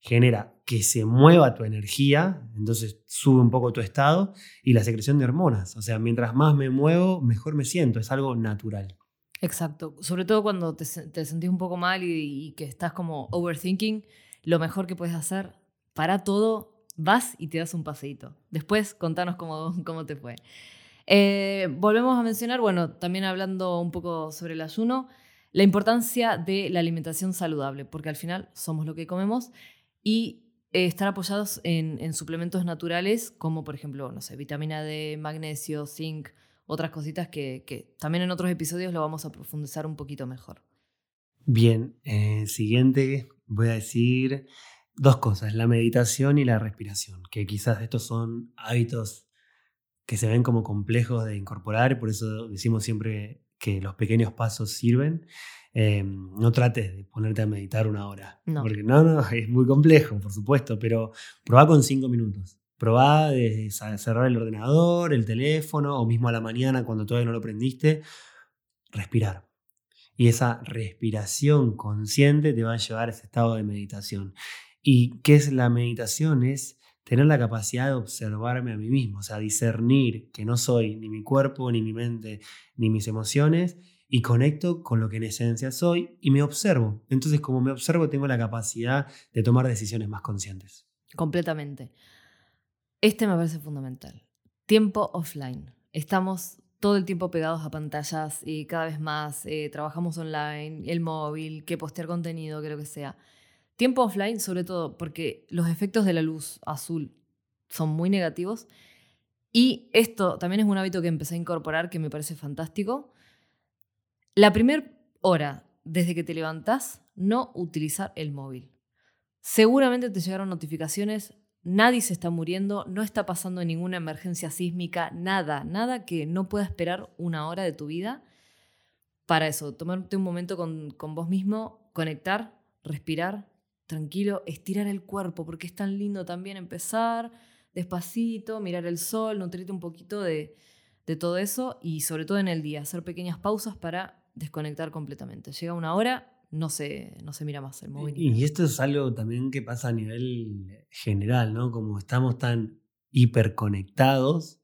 genera 0.01 0.61
que 0.67 0.83
se 0.83 1.05
mueva 1.05 1.55
tu 1.55 1.63
energía, 1.63 2.43
entonces 2.57 3.05
sube 3.07 3.41
un 3.41 3.51
poco 3.51 3.73
tu 3.73 3.81
estado 3.81 4.35
y 4.65 4.73
la 4.73 4.83
secreción 4.83 5.17
de 5.21 5.27
hormonas. 5.27 5.77
O 5.77 5.83
sea, 5.83 6.01
mientras 6.01 6.35
más 6.35 6.57
me 6.57 6.71
muevo, 6.71 7.21
mejor 7.21 7.55
me 7.55 7.65
siento, 7.65 8.01
es 8.01 8.11
algo 8.11 8.35
natural. 8.35 8.99
Exacto. 9.41 9.95
Sobre 10.01 10.25
todo 10.25 10.43
cuando 10.43 10.75
te, 10.75 10.85
te 10.85 11.25
sentís 11.25 11.51
un 11.51 11.59
poco 11.59 11.77
mal 11.77 12.03
y, 12.03 12.49
y 12.49 12.53
que 12.53 12.65
estás 12.65 12.93
como 12.93 13.29
overthinking, 13.31 14.05
lo 14.45 14.59
mejor 14.59 14.87
que 14.87 14.97
puedes 14.97 15.15
hacer, 15.15 15.53
para 15.95 16.25
todo, 16.25 16.79
vas 16.97 17.35
y 17.39 17.49
te 17.49 17.59
das 17.59 17.75
un 17.75 17.85
paseíto. 17.85 18.37
Después 18.51 18.95
contanos 18.95 19.37
cómo, 19.37 19.75
cómo 19.85 20.05
te 20.05 20.17
fue. 20.17 20.37
Eh, 21.07 21.69
volvemos 21.71 22.19
a 22.19 22.23
mencionar, 22.23 22.61
bueno, 22.61 22.91
también 22.91 23.25
hablando 23.25 23.81
un 23.81 23.91
poco 23.91 24.31
sobre 24.31 24.53
el 24.53 24.61
ayuno, 24.61 25.09
la 25.53 25.63
importancia 25.63 26.37
de 26.37 26.69
la 26.69 26.81
alimentación 26.81 27.33
saludable, 27.33 27.87
porque 27.87 28.11
al 28.11 28.17
final 28.17 28.51
somos 28.53 28.85
lo 28.85 28.95
que 28.95 29.07
comemos 29.07 29.51
y 30.03 30.45
eh, 30.73 30.85
estar 30.85 31.09
apoyados 31.09 31.63
en, 31.65 31.99
en 32.01 32.13
suplementos 32.13 32.67
naturales 32.67 33.31
como 33.31 33.65
por 33.65 33.75
ejemplo, 33.75 34.13
no 34.13 34.21
sé, 34.21 34.37
vitamina 34.37 34.83
D, 34.83 35.17
magnesio, 35.19 35.87
zinc, 35.87 36.29
otras 36.69 36.91
cositas 36.91 37.29
que, 37.29 37.65
que 37.67 37.97
también 37.99 38.23
en 38.23 38.31
otros 38.31 38.51
episodios 38.51 38.93
lo 38.93 39.01
vamos 39.01 39.25
a 39.25 39.33
profundizar 39.33 39.87
un 39.87 39.97
poquito 39.97 40.27
mejor. 40.27 40.63
Bien, 41.45 41.97
eh, 42.05 42.47
siguiente 42.47 43.29
voy 43.47 43.69
a 43.69 43.73
decir 43.73 44.47
dos 44.95 45.17
cosas, 45.17 45.55
la 45.55 45.67
meditación 45.67 46.37
y 46.39 46.45
la 46.45 46.59
respiración, 46.59 47.23
que 47.31 47.47
quizás 47.47 47.81
estos 47.83 48.05
son 48.07 48.53
hábitos 48.57 49.27
que 50.05 50.17
se 50.19 50.29
ven 50.29 50.43
como 50.43 50.63
complejos 50.63 51.25
de 51.25 51.37
incorporar, 51.37 51.99
por 51.99 52.11
eso 52.11 52.49
decimos 52.49 52.85
siempre 52.85 53.43
que 53.59 53.81
los 53.81 53.95
pequeños 53.95 54.33
pasos 54.33 54.73
sirven. 54.73 55.27
Eh, 55.75 56.03
no 56.03 56.51
trates 56.51 56.97
de 56.97 57.05
ponerte 57.05 57.43
a 57.43 57.47
meditar 57.47 57.87
una 57.87 58.09
hora, 58.09 58.41
No. 58.47 58.63
porque 58.63 58.83
no, 58.83 59.05
no, 59.05 59.21
es 59.31 59.49
muy 59.49 59.67
complejo, 59.67 60.19
por 60.19 60.33
supuesto, 60.33 60.79
pero 60.79 61.13
probá 61.45 61.67
con 61.67 61.83
cinco 61.83 62.09
minutos. 62.09 62.58
Probá 62.79 63.31
de 63.31 63.71
sa- 63.71 63.99
cerrar 63.99 64.27
el 64.27 64.37
ordenador, 64.37 65.13
el 65.13 65.25
teléfono, 65.27 66.01
o 66.01 66.07
mismo 66.07 66.29
a 66.29 66.33
la 66.33 66.41
mañana 66.41 66.85
cuando 66.85 67.05
todavía 67.07 67.27
no 67.27 67.33
lo 67.33 67.41
prendiste, 67.41 68.03
respirar. 68.93 69.49
Y 70.17 70.29
esa 70.29 70.61
respiración 70.65 71.77
consciente 71.77 72.53
te 72.53 72.65
va 72.65 72.75
a 72.75 72.79
llevar 72.79 73.09
a 73.09 73.13
ese 73.13 73.27
estado 73.27 73.55
de 73.55 73.63
meditación. 73.63 74.35
¿Y 74.83 75.21
qué 75.21 75.35
es 75.37 75.53
la 75.53 75.69
meditación? 75.71 76.43
Es 76.45 76.79
tener 77.05 77.27
la 77.27 77.39
capacidad 77.39 77.87
de 77.87 77.95
observarme 77.95 78.73
a 78.73 78.77
mí 78.77 78.91
mismo, 78.91 79.19
o 79.19 79.23
sea, 79.23 79.39
discernir 79.39 80.31
que 80.33 80.45
no 80.45 80.57
soy 80.57 80.97
ni 80.97 81.09
mi 81.09 81.23
cuerpo, 81.23 81.71
ni 81.73 81.83
mi 81.83 81.93
mente, 81.93 82.41
ni 82.77 82.91
mis 82.91 83.09
emociones, 83.09 83.79
y 84.09 84.23
conecto 84.23 84.83
con 84.83 85.01
lo 85.01 85.09
que 85.09 85.17
en 85.19 85.25
esencia 85.25 85.71
soy 85.71 86.19
y 86.21 86.31
me 86.31 86.43
observo. 86.43 87.05
Entonces, 87.09 87.41
como 87.41 87.61
me 87.61 87.71
observo, 87.73 88.09
tengo 88.09 88.27
la 88.27 88.39
capacidad 88.39 89.07
de 89.33 89.43
tomar 89.43 89.67
decisiones 89.67 90.09
más 90.09 90.23
conscientes. 90.23 90.87
Completamente. 91.17 91.93
Este 93.01 93.29
me 93.29 93.37
parece 93.37 93.61
fundamental. 93.61 94.25
Tiempo 94.67 95.11
offline. 95.13 95.73
Estamos 95.93 96.59
todo 96.81 96.97
el 96.97 97.05
tiempo 97.05 97.31
pegados 97.31 97.65
a 97.65 97.71
pantallas 97.71 98.41
y 98.45 98.67
cada 98.67 98.87
vez 98.87 98.99
más 98.99 99.47
eh, 99.47 99.69
trabajamos 99.71 100.19
online, 100.19 100.91
el 100.91 101.01
móvil, 101.01 101.65
que 101.65 101.79
postear 101.79 102.09
contenido, 102.09 102.61
que 102.61 102.71
lo 102.71 102.77
que 102.77 102.87
sea. 102.87 103.17
Tiempo 103.77 104.03
offline, 104.03 104.41
sobre 104.41 104.65
todo 104.65 104.99
porque 104.99 105.47
los 105.49 105.69
efectos 105.69 106.05
de 106.05 106.13
la 106.13 106.23
luz 106.23 106.59
azul 106.67 107.15
son 107.69 107.91
muy 107.91 108.11
negativos. 108.11 108.67
Y 109.53 109.91
esto 109.93 110.37
también 110.39 110.61
es 110.61 110.67
un 110.67 110.77
hábito 110.77 111.01
que 111.01 111.09
empecé 111.09 111.35
a 111.35 111.39
incorporar 111.39 111.91
que 111.91 112.01
me 112.01 112.11
parece 112.11 112.35
fantástico. 112.35 113.13
La 114.35 114.53
primera 114.53 114.91
hora 115.21 115.65
desde 115.85 116.17
que 116.17 116.25
te 116.25 116.35
levantás, 116.35 117.01
no 117.15 117.53
utilizar 117.55 118.13
el 118.17 118.33
móvil. 118.33 118.73
Seguramente 119.41 120.11
te 120.11 120.21
llegaron 120.21 120.49
notificaciones, 120.49 121.35
nadie 121.63 122.01
se 122.01 122.13
está 122.13 122.31
muriendo, 122.31 122.85
no 122.87 123.03
está 123.03 123.27
pasando 123.27 123.65
ninguna 123.65 123.99
emergencia 123.99 124.51
sísmica, 124.51 125.11
nada, 125.11 125.65
nada 125.65 126.05
que 126.05 126.27
no 126.27 126.49
pueda 126.49 126.65
esperar 126.65 127.11
una 127.19 127.49
hora 127.49 127.63
de 127.63 127.73
tu 127.73 127.87
vida 127.87 128.23
para 129.27 129.47
eso, 129.47 129.75
tomarte 129.75 130.17
un 130.17 130.23
momento 130.23 130.57
con, 130.57 130.91
con 130.91 131.15
vos 131.15 131.29
mismo, 131.29 131.91
conectar, 131.93 132.59
respirar, 132.83 133.49
tranquilo, 133.87 134.43
estirar 134.47 134.87
el 134.87 135.03
cuerpo, 135.03 135.45
porque 135.45 135.67
es 135.67 135.75
tan 135.75 135.99
lindo 135.99 136.25
también 136.25 136.57
empezar 136.57 137.33
despacito, 137.75 138.61
mirar 138.61 138.87
el 138.87 138.99
sol, 138.99 139.39
nutrirte 139.39 139.71
un 139.73 139.81
poquito 139.81 140.21
de, 140.23 140.57
de 141.07 141.17
todo 141.17 141.39
eso 141.39 141.79
y 141.83 142.01
sobre 142.01 142.25
todo 142.25 142.39
en 142.39 142.49
el 142.49 142.63
día, 142.63 142.83
hacer 142.83 143.05
pequeñas 143.05 143.39
pausas 143.39 143.77
para 143.77 144.25
desconectar 144.35 144.91
completamente. 144.91 145.53
Llega 145.53 145.75
una 145.75 145.95
hora, 145.95 146.38
no 146.51 146.71
se, 146.71 147.17
no 147.23 147.33
se 147.33 147.45
mira 147.45 147.61
más 147.61 147.83
el 147.83 147.91
móvil. 147.91 148.15
Y 148.17 148.45
esto 148.45 148.65
es 148.65 148.81
algo 148.81 149.13
también 149.13 149.51
que 149.51 149.63
pasa 149.63 149.89
a 149.89 149.93
nivel 149.93 150.87
general, 150.91 151.53
¿no? 151.53 151.71
Como 151.71 151.99
estamos 151.99 152.39
tan 152.39 152.81
hiperconectados, 153.11 154.61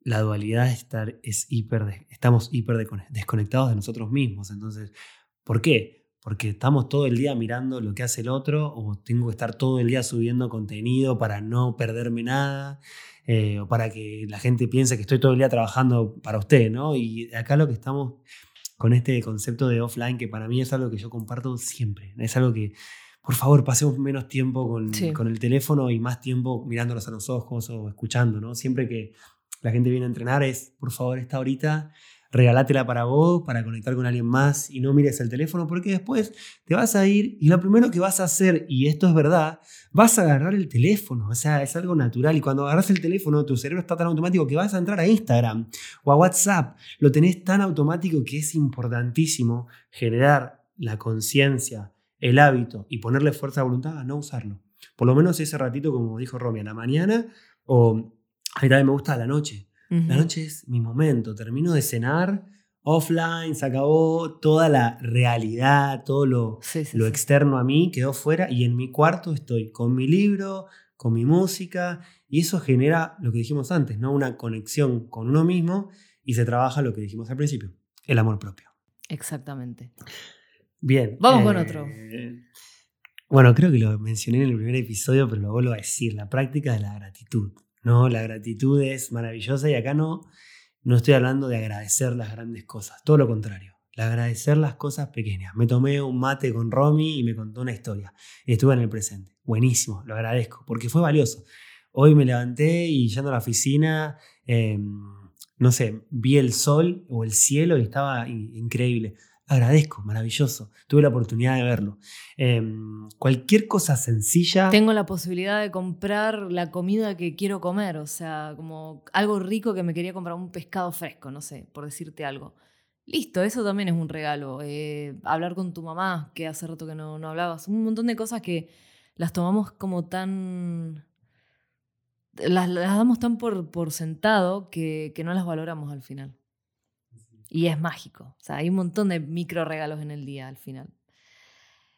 la 0.00 0.20
dualidad 0.20 0.68
es 0.68 0.78
estar, 0.78 1.18
es 1.22 1.46
hiper, 1.50 2.06
estamos 2.10 2.48
hiper 2.52 2.88
desconectados 3.10 3.70
de 3.70 3.76
nosotros 3.76 4.10
mismos. 4.10 4.50
Entonces, 4.50 4.92
¿por 5.44 5.60
qué? 5.60 6.06
Porque 6.20 6.50
estamos 6.50 6.88
todo 6.88 7.06
el 7.06 7.16
día 7.16 7.34
mirando 7.34 7.80
lo 7.80 7.94
que 7.94 8.02
hace 8.02 8.20
el 8.20 8.28
otro 8.28 8.72
o 8.74 8.96
tengo 8.96 9.26
que 9.26 9.32
estar 9.32 9.54
todo 9.54 9.78
el 9.78 9.88
día 9.88 10.02
subiendo 10.02 10.48
contenido 10.48 11.18
para 11.18 11.40
no 11.40 11.76
perderme 11.76 12.24
nada 12.24 12.80
eh, 13.26 13.60
o 13.60 13.68
para 13.68 13.90
que 13.90 14.26
la 14.28 14.38
gente 14.38 14.68
piense 14.68 14.96
que 14.96 15.02
estoy 15.02 15.20
todo 15.20 15.32
el 15.32 15.38
día 15.38 15.48
trabajando 15.48 16.20
para 16.22 16.38
usted, 16.38 16.70
¿no? 16.70 16.96
Y 16.96 17.32
acá 17.34 17.56
lo 17.56 17.66
que 17.66 17.74
estamos 17.74 18.14
con 18.76 18.92
este 18.92 19.20
concepto 19.22 19.68
de 19.68 19.80
offline, 19.80 20.18
que 20.18 20.28
para 20.28 20.48
mí 20.48 20.60
es 20.60 20.72
algo 20.72 20.90
que 20.90 20.98
yo 20.98 21.10
comparto 21.10 21.56
siempre, 21.56 22.14
es 22.18 22.36
algo 22.36 22.52
que 22.52 22.72
por 23.26 23.34
favor, 23.34 23.64
pasemos 23.64 23.98
menos 23.98 24.28
tiempo 24.28 24.68
con, 24.68 24.92
con, 25.12 25.26
el 25.26 25.40
teléfono 25.40 25.90
y 25.90 25.98
más 25.98 26.20
tiempo 26.20 26.64
mirándolos 26.64 27.08
a 27.08 27.10
los 27.10 27.28
ojos 27.28 27.68
o 27.70 27.88
escuchando, 27.88 28.40
¿no? 28.40 28.54
Siempre 28.54 28.88
que 28.88 29.14
la 29.62 29.72
gente 29.72 29.90
viene 29.90 30.06
a 30.06 30.08
entrenar 30.08 30.44
es, 30.44 30.76
por 30.78 30.92
favor, 30.92 31.18
esta 31.18 31.40
horita, 31.40 31.92
regalátela 32.36 32.86
para 32.86 33.04
vos, 33.04 33.42
para 33.44 33.64
conectar 33.64 33.94
con 33.94 34.06
alguien 34.06 34.26
más 34.26 34.70
y 34.70 34.80
no 34.80 34.92
mires 34.92 35.20
el 35.20 35.28
teléfono 35.28 35.66
porque 35.66 35.90
después 35.90 36.32
te 36.64 36.74
vas 36.74 36.94
a 36.94 37.06
ir 37.06 37.36
y 37.40 37.48
lo 37.48 37.60
primero 37.60 37.90
que 37.90 38.00
vas 38.00 38.20
a 38.20 38.24
hacer, 38.24 38.66
y 38.68 38.86
esto 38.86 39.08
es 39.08 39.14
verdad, 39.14 39.60
vas 39.92 40.18
a 40.18 40.22
agarrar 40.22 40.54
el 40.54 40.68
teléfono, 40.68 41.28
o 41.28 41.34
sea, 41.34 41.62
es 41.62 41.74
algo 41.76 41.94
natural 41.94 42.36
y 42.36 42.40
cuando 42.40 42.66
agarras 42.66 42.90
el 42.90 43.00
teléfono 43.00 43.44
tu 43.44 43.56
cerebro 43.56 43.80
está 43.80 43.96
tan 43.96 44.06
automático 44.06 44.46
que 44.46 44.56
vas 44.56 44.74
a 44.74 44.78
entrar 44.78 45.00
a 45.00 45.06
Instagram 45.06 45.68
o 46.04 46.12
a 46.12 46.16
WhatsApp, 46.16 46.76
lo 46.98 47.10
tenés 47.10 47.42
tan 47.44 47.60
automático 47.60 48.22
que 48.24 48.38
es 48.38 48.54
importantísimo 48.54 49.66
generar 49.90 50.62
la 50.76 50.98
conciencia 50.98 51.92
el 52.20 52.38
hábito 52.38 52.86
y 52.88 52.98
ponerle 52.98 53.32
fuerza 53.32 53.60
de 53.60 53.64
voluntad 53.64 53.98
a 53.98 54.04
no 54.04 54.16
usarlo. 54.16 54.60
Por 54.96 55.06
lo 55.06 55.14
menos 55.14 55.38
ese 55.40 55.58
ratito, 55.58 55.92
como 55.92 56.18
dijo 56.18 56.38
Romy, 56.38 56.60
a 56.60 56.64
la 56.64 56.74
mañana 56.74 57.26
o 57.64 58.12
a 58.54 58.62
mí 58.62 58.68
también 58.68 58.86
me 58.86 58.92
gusta 58.92 59.16
la 59.16 59.26
noche. 59.26 59.65
La 59.88 60.16
noche 60.16 60.44
es 60.44 60.68
mi 60.68 60.80
momento. 60.80 61.34
Termino 61.34 61.72
de 61.72 61.82
cenar 61.82 62.44
offline, 62.88 63.54
se 63.56 63.66
acabó 63.66 64.38
toda 64.38 64.68
la 64.68 64.96
realidad, 65.00 66.04
todo 66.04 66.24
lo, 66.24 66.60
lo 66.92 67.06
externo 67.08 67.58
a 67.58 67.64
mí 67.64 67.90
quedó 67.92 68.12
fuera 68.12 68.48
y 68.48 68.62
en 68.64 68.76
mi 68.76 68.92
cuarto 68.92 69.32
estoy 69.32 69.72
con 69.72 69.92
mi 69.94 70.06
libro, 70.06 70.66
con 70.96 71.12
mi 71.12 71.24
música 71.24 72.00
y 72.28 72.40
eso 72.40 72.60
genera 72.60 73.16
lo 73.20 73.32
que 73.32 73.38
dijimos 73.38 73.72
antes, 73.72 73.98
¿no? 73.98 74.12
Una 74.12 74.36
conexión 74.36 75.08
con 75.08 75.28
uno 75.28 75.44
mismo 75.44 75.90
y 76.22 76.34
se 76.34 76.44
trabaja 76.44 76.80
lo 76.80 76.94
que 76.94 77.00
dijimos 77.00 77.28
al 77.28 77.36
principio, 77.36 77.72
el 78.04 78.20
amor 78.20 78.38
propio. 78.38 78.70
Exactamente. 79.08 79.92
Bien. 80.80 81.16
Vamos 81.18 81.42
con 81.42 81.56
otro. 81.56 81.86
Eh, 81.88 82.44
bueno, 83.28 83.52
creo 83.52 83.72
que 83.72 83.78
lo 83.78 83.98
mencioné 83.98 84.44
en 84.44 84.50
el 84.50 84.56
primer 84.56 84.76
episodio, 84.76 85.28
pero 85.28 85.42
lo 85.42 85.50
vuelvo 85.50 85.72
a 85.72 85.76
decir, 85.76 86.14
la 86.14 86.28
práctica 86.28 86.74
de 86.74 86.80
la 86.80 86.94
gratitud. 86.94 87.52
¿No? 87.86 88.08
La 88.08 88.20
gratitud 88.20 88.82
es 88.82 89.12
maravillosa 89.12 89.70
y 89.70 89.74
acá 89.74 89.94
no, 89.94 90.22
no 90.82 90.96
estoy 90.96 91.14
hablando 91.14 91.46
de 91.46 91.58
agradecer 91.58 92.14
las 92.14 92.32
grandes 92.32 92.64
cosas, 92.64 93.00
todo 93.04 93.16
lo 93.16 93.28
contrario. 93.28 93.74
El 93.92 94.02
agradecer 94.02 94.56
las 94.56 94.74
cosas 94.74 95.10
pequeñas. 95.10 95.54
Me 95.54 95.68
tomé 95.68 96.02
un 96.02 96.18
mate 96.18 96.52
con 96.52 96.72
Romy 96.72 97.20
y 97.20 97.22
me 97.22 97.36
contó 97.36 97.60
una 97.60 97.70
historia. 97.70 98.12
estuve 98.44 98.74
en 98.74 98.80
el 98.80 98.88
presente. 98.88 99.36
Buenísimo, 99.44 100.02
lo 100.04 100.16
agradezco, 100.16 100.64
porque 100.66 100.88
fue 100.88 101.00
valioso. 101.00 101.44
Hoy 101.92 102.16
me 102.16 102.24
levanté 102.24 102.86
y 102.88 103.08
yendo 103.08 103.28
a 103.28 103.32
la 103.32 103.38
oficina, 103.38 104.18
em, 104.46 104.84
no 105.56 105.70
sé, 105.70 106.04
vi 106.10 106.38
el 106.38 106.52
sol 106.52 107.06
o 107.08 107.22
el 107.22 107.30
cielo 107.30 107.78
y 107.78 107.82
estaba 107.82 108.28
increíble 108.28 109.14
agradezco, 109.46 110.02
maravilloso. 110.02 110.70
Tuve 110.88 111.02
la 111.02 111.08
oportunidad 111.08 111.56
de 111.56 111.62
verlo. 111.62 111.98
Em, 112.36 113.08
cualquier 113.18 113.68
cosa 113.68 113.96
sencilla. 113.96 114.70
Tengo 114.70 114.92
la 114.92 115.06
posibilidad 115.06 115.60
de 115.60 115.70
comprar 115.70 116.50
la 116.50 116.70
comida 116.70 117.16
que 117.16 117.36
quiero 117.36 117.60
comer, 117.60 117.96
o 117.98 118.06
sea, 118.06 118.54
como 118.56 119.04
algo 119.12 119.38
rico 119.38 119.74
que 119.74 119.82
me 119.82 119.94
quería 119.94 120.12
comprar, 120.12 120.34
un 120.34 120.50
pescado 120.50 120.90
fresco, 120.92 121.30
no 121.30 121.40
sé, 121.40 121.68
por 121.72 121.84
decirte 121.84 122.24
algo. 122.24 122.54
Listo, 123.06 123.42
eso 123.42 123.64
también 123.64 123.88
es 123.88 123.94
un 123.94 124.08
regalo. 124.08 124.60
Eh, 124.62 125.16
hablar 125.22 125.54
con 125.54 125.72
tu 125.72 125.82
mamá, 125.82 126.32
que 126.34 126.48
hace 126.48 126.66
rato 126.66 126.86
que 126.86 126.96
no, 126.96 127.18
no 127.18 127.28
hablabas. 127.28 127.68
Un 127.68 127.84
montón 127.84 128.06
de 128.08 128.16
cosas 128.16 128.42
que 128.42 128.68
las 129.14 129.32
tomamos 129.32 129.72
como 129.72 130.06
tan... 130.06 131.04
Las, 132.32 132.72
damos 132.74 133.18
tan 133.18 133.38
por, 133.38 133.70
por 133.70 133.92
sentado 133.92 134.68
que, 134.70 135.12
que 135.14 135.24
no 135.24 135.32
las 135.32 135.46
valoramos 135.46 135.90
al 135.92 136.02
final. 136.02 136.36
Y 137.48 137.66
es 137.66 137.78
mágico. 137.78 138.34
O 138.38 138.42
sea, 138.42 138.56
hay 138.56 138.68
un 138.68 138.76
montón 138.76 139.08
de 139.08 139.20
micro 139.20 139.64
regalos 139.64 140.00
en 140.00 140.10
el 140.10 140.26
día 140.26 140.48
al 140.48 140.56
final. 140.56 140.88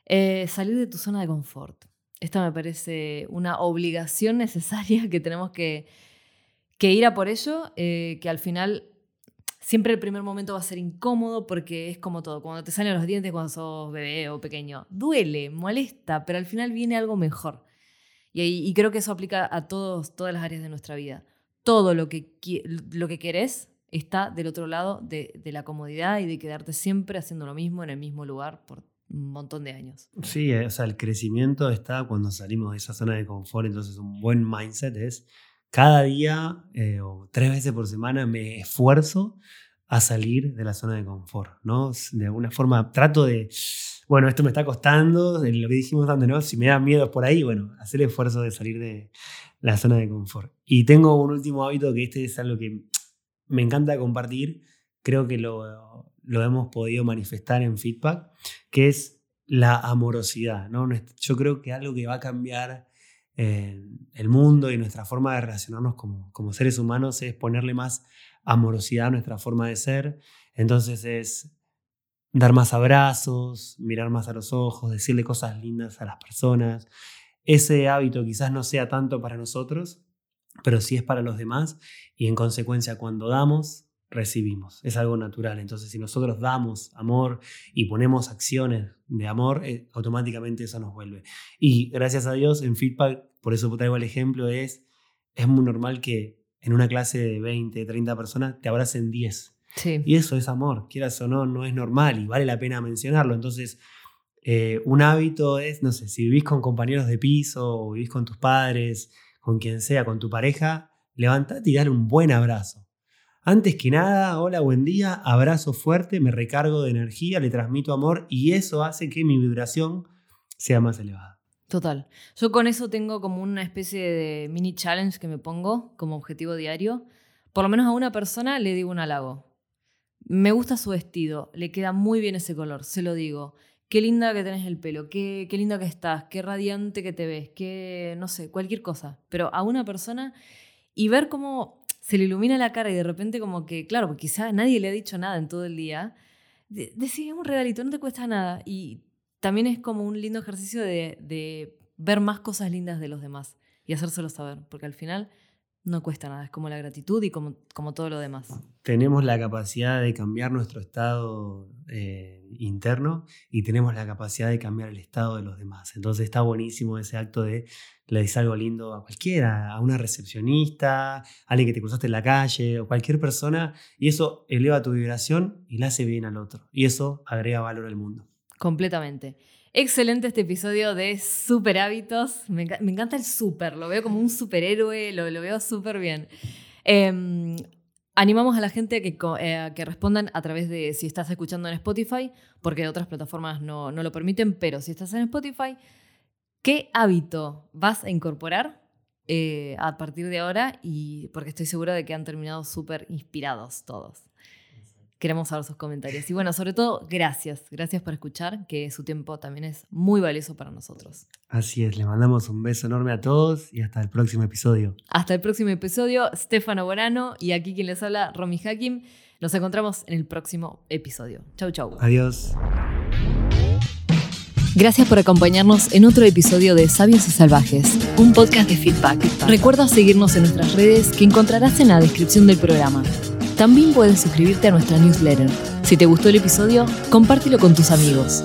Eh, 0.07 0.47
salir 0.49 0.77
de 0.77 0.87
tu 0.87 0.99
zona 0.99 1.21
de 1.21 1.27
confort. 1.27 1.85
Esta 2.21 2.43
me 2.43 2.53
parece 2.53 3.27
una 3.31 3.59
obligación 3.61 4.39
necesaria 4.39 5.09
que 5.09 5.21
tenemos 5.21 5.51
que, 5.51 5.87
que 6.79 6.93
ir 6.93 7.05
a 7.07 7.15
por 7.15 7.29
ello, 7.29 7.73
eh, 7.77 8.19
que 8.21 8.29
al 8.29 8.39
final 8.39 8.85
siempre 9.61 9.93
el 9.93 9.99
primer 9.99 10.23
momento 10.23 10.55
va 10.55 10.61
a 10.61 10.63
ser 10.63 10.79
incómodo 10.79 11.47
porque 11.47 11.91
es 11.91 11.99
como 11.99 12.23
todo, 12.23 12.43
cuando 12.43 12.65
te 12.65 12.71
salen 12.71 12.95
los 12.95 13.07
dientes 13.07 13.33
cuando 13.33 13.51
sos 13.51 13.93
bebé 13.93 14.31
o 14.31 14.41
pequeño, 14.41 14.87
duele, 14.89 15.51
molesta, 15.51 16.25
pero 16.25 16.39
al 16.39 16.47
final 16.47 16.73
viene 16.73 16.97
algo 16.97 17.17
mejor. 17.17 17.65
Y, 18.33 18.43
y 18.43 18.75
creo 18.75 18.91
que 18.91 18.99
eso 18.99 19.13
aplica 19.13 19.49
a 19.51 19.69
todos, 19.69 20.15
todas 20.15 20.33
las 20.33 20.45
áreas 20.45 20.63
de 20.63 20.69
nuestra 20.69 20.95
vida. 20.95 21.25
Todo 21.65 21.95
lo 21.95 22.09
que, 22.09 22.39
lo 22.91 23.09
que 23.09 23.19
querés 23.19 23.69
está 23.91 24.31
del 24.31 24.47
otro 24.47 24.67
lado 24.67 25.01
de, 25.03 25.41
la 25.45 25.65
comodidad 25.65 26.19
y 26.21 26.27
de 26.27 26.39
quedarte 26.39 26.73
siempre 26.73 27.19
haciendo 27.19 27.47
lo 27.47 27.55
mismo 27.55 27.83
en 27.83 27.91
el 27.91 27.99
mismo 27.99 28.25
lugar 28.25 28.65
por 28.67 28.85
un 29.11 29.31
montón 29.31 29.65
de 29.65 29.73
años. 29.73 30.11
Sí, 30.23 30.53
eh, 30.53 30.67
o 30.67 30.71
sea, 30.71 30.85
el 30.85 30.97
crecimiento 30.97 31.71
está 31.71 32.05
cuando 32.05 32.31
salimos 32.31 32.73
de 32.73 32.77
esa 32.77 32.93
zona 32.93 33.15
de 33.15 33.25
confort, 33.25 33.67
entonces 33.67 33.97
un 33.97 34.21
buen 34.21 34.49
mindset 34.49 34.97
es 34.97 35.27
cada 35.71 36.03
día 36.03 36.65
eh, 36.75 37.01
o 37.01 37.29
tres 37.33 37.51
veces 37.51 37.73
por 37.73 37.87
semana 37.87 38.27
me 38.27 38.61
esfuerzo 38.61 39.39
a 39.87 40.01
salir 40.01 40.55
de 40.55 40.65
la 40.65 40.75
zona 40.75 40.97
de 40.97 41.05
confort, 41.05 41.53
¿no? 41.63 41.93
De 42.13 42.27
alguna 42.27 42.51
forma 42.51 42.93
trato 42.93 43.25
de, 43.25 43.49
bueno, 44.07 44.29
esto 44.29 44.43
me 44.43 44.51
está 44.51 44.65
costando, 44.65 45.43
lo 45.43 45.69
que 45.69 45.75
dijimos 45.75 46.09
antes, 46.11 46.29
¿no? 46.29 46.43
Si 46.43 46.59
me 46.59 46.67
da 46.67 46.79
miedo 46.79 47.11
por 47.11 47.25
ahí, 47.25 47.43
bueno, 47.43 47.75
hacer 47.81 48.03
el 48.03 48.09
esfuerzo 48.09 48.43
de 48.43 48.51
salir 48.51 48.79
de 48.79 49.11
la 49.61 49.77
zona 49.79 49.97
de 49.97 50.09
confort. 50.09 50.53
Y 50.67 50.85
tengo 50.85 51.21
un 51.23 51.33
último 51.33 51.65
hábito 51.65 51.93
que 51.95 52.05
este 52.05 52.25
es 52.25 52.39
algo 52.39 52.59
que 52.59 52.85
me 53.49 53.63
encanta 53.63 53.99
compartir, 53.99 54.63
creo 55.03 55.27
que 55.27 55.39
lo, 55.39 56.13
lo 56.23 56.43
hemos 56.43 56.69
podido 56.69 57.05
manifestar 57.05 57.63
en 57.63 57.79
feedback, 57.79 58.31
que 58.71 58.89
es 58.89 59.23
la 59.47 59.77
amorosidad. 59.77 60.69
¿no? 60.69 60.89
Yo 61.17 61.37
creo 61.37 61.63
que 61.63 61.73
algo 61.73 61.95
que 61.95 62.07
va 62.07 62.15
a 62.15 62.21
cambiar 62.21 62.89
eh, 63.35 63.83
el 64.13 64.29
mundo 64.29 64.71
y 64.71 64.77
nuestra 64.77 65.05
forma 65.05 65.35
de 65.35 65.41
relacionarnos 65.41 65.95
como, 65.95 66.31
como 66.33 66.53
seres 66.53 66.79
humanos 66.79 67.23
es 67.23 67.35
ponerle 67.35 67.73
más 67.73 68.05
amorosidad 68.45 69.07
a 69.07 69.11
nuestra 69.11 69.39
forma 69.39 69.69
de 69.69 69.77
ser. 69.77 70.21
Entonces 70.55 71.05
es 71.05 71.57
dar 72.33 72.53
más 72.53 72.75
abrazos, 72.75 73.77
mirar 73.79 74.11
más 74.11 74.29
a 74.29 74.33
los 74.33 74.53
ojos, 74.53 74.91
decirle 74.91 75.25
cosas 75.25 75.59
lindas 75.63 76.01
a 76.01 76.05
las 76.05 76.17
personas. 76.17 76.87
Ese 77.45 77.89
hábito 77.89 78.25
quizás 78.25 78.53
no 78.53 78.63
sea 78.63 78.89
tanto 78.89 79.23
para 79.23 79.37
nosotros, 79.39 80.05
pero 80.63 80.81
sí 80.81 80.97
es 80.97 81.03
para 81.03 81.23
los 81.23 81.39
demás 81.39 81.79
y 82.17 82.27
en 82.27 82.35
consecuencia 82.35 82.99
cuando 82.99 83.29
damos, 83.29 83.87
recibimos. 84.11 84.81
Es 84.85 84.97
algo 84.97 85.17
natural. 85.17 85.59
Entonces 85.59 85.91
si 85.91 85.99
nosotros 85.99 86.41
damos 86.41 86.91
amor 86.95 87.41
y 87.75 87.87
ponemos 87.87 88.31
acciones 88.31 88.91
de 89.07 89.27
amor, 89.27 89.65
eh, 89.65 89.89
automáticamente 89.93 90.65
eso 90.65 90.81
nos 90.81 90.95
vuelve. 90.95 91.23
Y 91.59 91.91
gracias 91.91 92.27
a 92.27 92.33
Dios 92.33 92.63
en 92.63 92.77
feedback, 92.77 93.25
por 93.41 93.55
eso 93.55 93.75
traigo 93.77 93.97
el 93.97 94.03
ejemplo, 94.03 94.49
es, 94.49 94.85
es 95.35 95.47
muy 95.47 95.65
normal 95.65 96.01
que 96.01 96.39
en 96.61 96.73
una 96.73 96.89
clase 96.89 97.19
de 97.19 97.41
20, 97.41 97.85
30 97.85 98.17
personas 98.17 98.61
te 98.61 98.69
abracen 98.69 99.11
10. 99.11 99.55
Y 100.05 100.17
eso 100.17 100.37
es 100.37 100.49
amor, 100.49 100.89
quieras 100.89 101.21
o 101.21 101.29
no, 101.29 101.47
no 101.47 101.65
es 101.65 101.73
normal 101.73 102.21
y 102.21 102.27
vale 102.27 102.45
la 102.45 102.59
pena 102.59 102.81
mencionarlo. 102.81 103.35
Entonces, 103.35 103.79
eh, 104.43 104.81
un 104.85 105.03
hábito 105.03 105.59
es, 105.59 105.83
no 105.83 105.93
sé, 105.93 106.09
si 106.09 106.25
vivís 106.25 106.43
con 106.43 106.61
compañeros 106.61 107.07
de 107.07 107.19
piso 107.19 107.79
o 107.79 107.93
vivís 107.93 108.09
con 108.09 108.25
tus 108.25 108.39
padres, 108.39 109.13
con 109.49 109.61
quien 109.61 109.81
sea, 109.81 110.05
con 110.05 110.19
tu 110.19 110.29
pareja, 110.29 110.91
levántate 111.15 111.71
y 111.71 111.75
dale 111.77 111.89
un 111.89 112.07
buen 112.07 112.33
abrazo. 112.33 112.87
Antes 113.41 113.77
que 113.77 113.91
nada, 113.91 114.39
hola, 114.43 114.61
buen 114.61 114.85
día, 114.85 115.15
abrazo 115.15 115.73
fuerte, 115.73 116.21
me 116.21 116.31
recargo 116.31 116.83
de 116.83 116.91
energía, 116.91 117.41
le 117.41 117.49
transmito 117.49 117.95
amor 117.95 118.27
y 118.29 118.53
eso 118.53 118.85
hace 118.85 119.09
que 119.09 119.25
mi 119.25 119.39
vibración 119.39 120.07
sea 120.59 120.83
más 120.83 120.99
elevada. 120.99 121.41
Total. 121.67 122.09
Yo 122.37 122.53
con 122.53 122.67
eso 122.67 122.91
tengo 122.91 123.23
como 123.23 123.43
una 123.43 123.63
especie 123.63 124.03
de 124.03 124.49
mini 124.51 124.75
challenge 124.75 125.19
que 125.19 125.29
me 125.29 125.39
pongo 125.39 125.97
como 125.97 126.17
objetivo 126.17 126.55
diario. 126.55 127.07
Por 127.55 127.63
lo 127.65 127.71
menos 127.71 127.87
a 127.87 127.93
una 127.93 128.13
persona 128.13 128.59
le 128.59 128.75
digo 128.75 128.91
un 128.91 128.99
halago. 128.99 129.51
Me 130.27 130.53
gusta 130.53 130.77
su 130.77 130.91
vestido, 130.91 131.51
le 131.55 131.73
queda 131.73 131.93
muy 131.93 132.21
bien 132.21 132.35
ese 132.35 132.55
color, 132.55 132.85
se 132.85 133.01
lo 133.01 133.15
digo 133.15 133.55
qué 133.89 134.01
linda 134.01 134.33
que 134.35 134.45
tenés 134.45 134.67
el 134.67 134.79
pelo, 134.79 135.09
qué, 135.09 135.47
qué 135.51 135.57
linda 135.57 135.79
que 135.79 135.85
estás, 135.87 136.25
qué 136.25 136.43
radiante 136.43 137.03
que 137.03 137.13
te 137.13 137.27
ves, 137.27 137.51
qué, 137.51 138.15
no 138.19 138.29
sé, 138.29 138.51
cualquier 138.51 138.83
cosa. 138.83 139.19
Pero 139.29 139.53
a 139.55 139.63
una 139.63 139.85
persona 139.85 140.35
y 140.95 141.09
ver 141.09 141.29
cómo 141.29 141.83
se 142.01 142.19
le 142.19 142.25
ilumina 142.25 142.59
la 142.59 142.73
cara 142.73 142.91
y 142.91 142.95
de 142.95 143.03
repente 143.03 143.41
como 143.41 143.67
que, 143.67 143.87
claro, 143.87 144.17
quizá 144.17 144.53
nadie 144.53 144.81
le 144.81 144.89
ha 144.89 144.93
dicho 144.93 145.19
nada 145.19 145.37
en 145.37 145.49
todo 145.49 145.65
el 145.65 145.77
día, 145.77 146.15
de- 146.69 146.93
decí 146.97 147.33
un 147.33 147.45
regalito, 147.45 147.83
no 147.85 147.91
te 147.91 147.99
cuesta 147.99 148.27
nada. 148.27 148.63
Y 148.65 149.03
también 149.41 149.67
es 149.67 149.79
como 149.79 150.05
un 150.05 150.21
lindo 150.21 150.39
ejercicio 150.41 150.83
de, 150.83 151.19
de 151.21 151.79
ver 151.97 152.21
más 152.21 152.41
cosas 152.41 152.71
lindas 152.71 153.01
de 153.01 153.09
los 153.09 153.21
demás 153.23 153.57
y 153.87 153.93
hacérselo 153.95 154.29
saber, 154.29 154.59
porque 154.69 154.87
al 154.87 154.95
final 154.95 155.31
no 155.89 156.03
cuesta 156.03 156.29
nada, 156.29 156.45
es 156.45 156.51
como 156.51 156.69
la 156.69 156.79
gratitud 156.79 157.23
y 157.23 157.31
como, 157.31 157.57
como 157.75 157.95
todo 157.95 158.11
lo 158.11 158.19
demás. 158.19 158.49
Tenemos 158.83 159.25
la 159.25 159.39
capacidad 159.39 160.01
de 160.01 160.15
cambiar 160.15 160.53
nuestro 160.53 160.81
estado 160.81 161.69
eh, 161.89 162.47
interno 162.59 163.27
y 163.51 163.63
tenemos 163.63 163.95
la 163.95 164.07
capacidad 164.07 164.49
de 164.49 164.59
cambiar 164.59 164.91
el 164.91 164.99
estado 164.99 165.37
de 165.37 165.43
los 165.43 165.59
demás. 165.59 165.95
Entonces 165.97 166.25
está 166.25 166.43
buenísimo 166.43 166.99
ese 166.99 167.17
acto 167.17 167.43
de 167.43 167.67
le 168.09 168.23
dices 168.23 168.39
algo 168.39 168.57
lindo 168.57 168.95
a 168.95 169.03
cualquiera, 169.03 169.71
a 169.71 169.81
una 169.81 169.99
recepcionista, 169.99 171.17
a 171.19 171.25
alguien 171.47 171.69
que 171.69 171.75
te 171.75 171.81
cruzaste 171.81 172.07
en 172.07 172.13
la 172.13 172.23
calle 172.23 172.81
o 172.81 172.89
cualquier 172.89 173.21
persona, 173.21 173.75
y 173.99 174.09
eso 174.09 174.47
eleva 174.49 174.83
tu 174.83 174.93
vibración 174.93 175.65
y 175.69 175.77
le 175.79 175.87
hace 175.87 176.07
bien 176.07 176.25
al 176.25 176.39
otro. 176.39 176.67
Y 176.73 176.87
eso 176.87 177.23
agrega 177.27 177.61
valor 177.61 177.87
al 177.87 177.97
mundo. 177.97 178.27
Completamente. 178.59 179.37
Excelente 179.73 180.27
este 180.29 180.41
episodio 180.43 180.95
de 180.95 181.19
Super 181.19 181.79
Hábitos. 181.79 182.49
Me, 182.49 182.67
enca- 182.67 182.81
me 182.81 182.93
encanta 182.93 183.17
el 183.17 183.25
super, 183.25 183.77
lo 183.77 183.89
veo 183.89 184.03
como 184.03 184.19
un 184.19 184.31
superhéroe, 184.31 185.13
lo, 185.13 185.25
veo 185.41 185.61
súper 185.61 185.99
bien. 185.99 186.29
Em, 186.85 187.57
animamos 188.15 188.57
a 188.57 188.61
la 188.61 188.71
gente 188.71 188.97
a 188.97 189.03
que, 189.03 189.17
eh, 189.41 189.85
respondan 189.85 190.31
a 190.33 190.43
través 190.43 190.69
de 190.69 190.95
si 190.95 191.07
estás 191.07 191.31
escuchando 191.31 191.69
en 191.69 191.75
Spotify, 191.75 192.33
porque 192.63 192.89
otras 192.89 193.07
plataformas 193.07 193.61
no, 193.61 193.93
no 193.93 194.03
lo 194.03 194.11
permiten, 194.13 194.55
pero 194.55 194.81
si 194.81 194.91
estás 194.91 195.13
en 195.15 195.23
Spotify, 195.23 195.77
¿qué 196.63 196.91
hábito 196.95 197.69
vas 197.73 198.05
a 198.05 198.11
incorporar 198.11 198.83
eh, 199.27 199.77
a 199.79 199.99
partir 199.99 200.29
de 200.29 200.39
ahora? 200.39 200.79
Y 200.83 201.29
porque 201.29 201.51
estoy 201.51 201.67
segura 201.67 201.95
de 201.95 202.05
que 202.05 202.15
han 202.15 202.25
terminado 202.25 202.65
súper 202.65 203.07
inspirados 203.11 203.85
todos. 203.85 204.28
Queremos 205.19 205.49
saber 205.49 205.65
sus 205.65 205.77
comentarios. 205.77 206.31
Y 206.31 206.33
bueno, 206.33 206.53
sobre 206.53 206.73
todo, 206.73 207.07
gracias. 207.11 207.65
Gracias 207.71 208.03
por 208.03 208.13
escuchar, 208.15 208.67
que 208.69 208.91
su 208.91 209.03
tiempo 209.03 209.39
también 209.39 209.65
es 209.65 209.87
muy 209.91 210.21
valioso 210.21 210.57
para 210.57 210.71
nosotros. 210.71 211.27
Así 211.49 211.85
es, 211.85 211.97
le 211.97 212.05
mandamos 212.05 212.49
un 212.49 212.63
beso 212.63 212.87
enorme 212.87 213.13
a 213.13 213.21
todos 213.21 213.73
y 213.73 213.83
hasta 213.83 214.01
el 214.01 214.11
próximo 214.11 214.45
episodio. 214.45 214.95
Hasta 215.09 215.35
el 215.35 215.41
próximo 215.41 215.71
episodio, 215.71 216.31
Stefano 216.35 216.85
Borano 216.85 217.35
y 217.41 217.53
aquí 217.53 217.75
quien 217.75 217.89
les 217.89 218.03
habla, 218.03 218.33
Romy 218.33 218.61
Hakim. 218.65 219.03
Nos 219.41 219.55
encontramos 219.55 220.05
en 220.07 220.15
el 220.15 220.27
próximo 220.27 220.85
episodio. 220.89 221.43
Chau, 221.57 221.71
chau. 221.71 221.97
Adiós. 222.01 222.53
Gracias 224.75 225.09
por 225.09 225.19
acompañarnos 225.19 225.93
en 225.93 226.05
otro 226.05 226.25
episodio 226.25 226.77
de 226.77 226.89
Sabios 226.89 227.27
y 227.27 227.33
Salvajes, 227.33 227.99
un 228.17 228.33
podcast 228.33 228.69
de 228.69 228.77
feedback. 228.77 229.21
Recuerda 229.49 229.89
seguirnos 229.89 230.37
en 230.37 230.43
nuestras 230.43 230.75
redes 230.75 231.09
que 231.09 231.25
encontrarás 231.25 231.81
en 231.81 231.89
la 231.89 231.99
descripción 231.99 232.47
del 232.47 232.59
programa. 232.59 233.03
También 233.59 233.93
puedes 233.93 234.21
suscribirte 234.21 234.69
a 234.69 234.71
nuestra 234.71 234.99
newsletter. 234.99 235.51
Si 235.83 235.97
te 235.97 236.07
gustó 236.07 236.29
el 236.29 236.37
episodio, 236.37 236.87
compártelo 237.11 237.59
con 237.59 237.75
tus 237.75 237.91
amigos. 237.91 238.45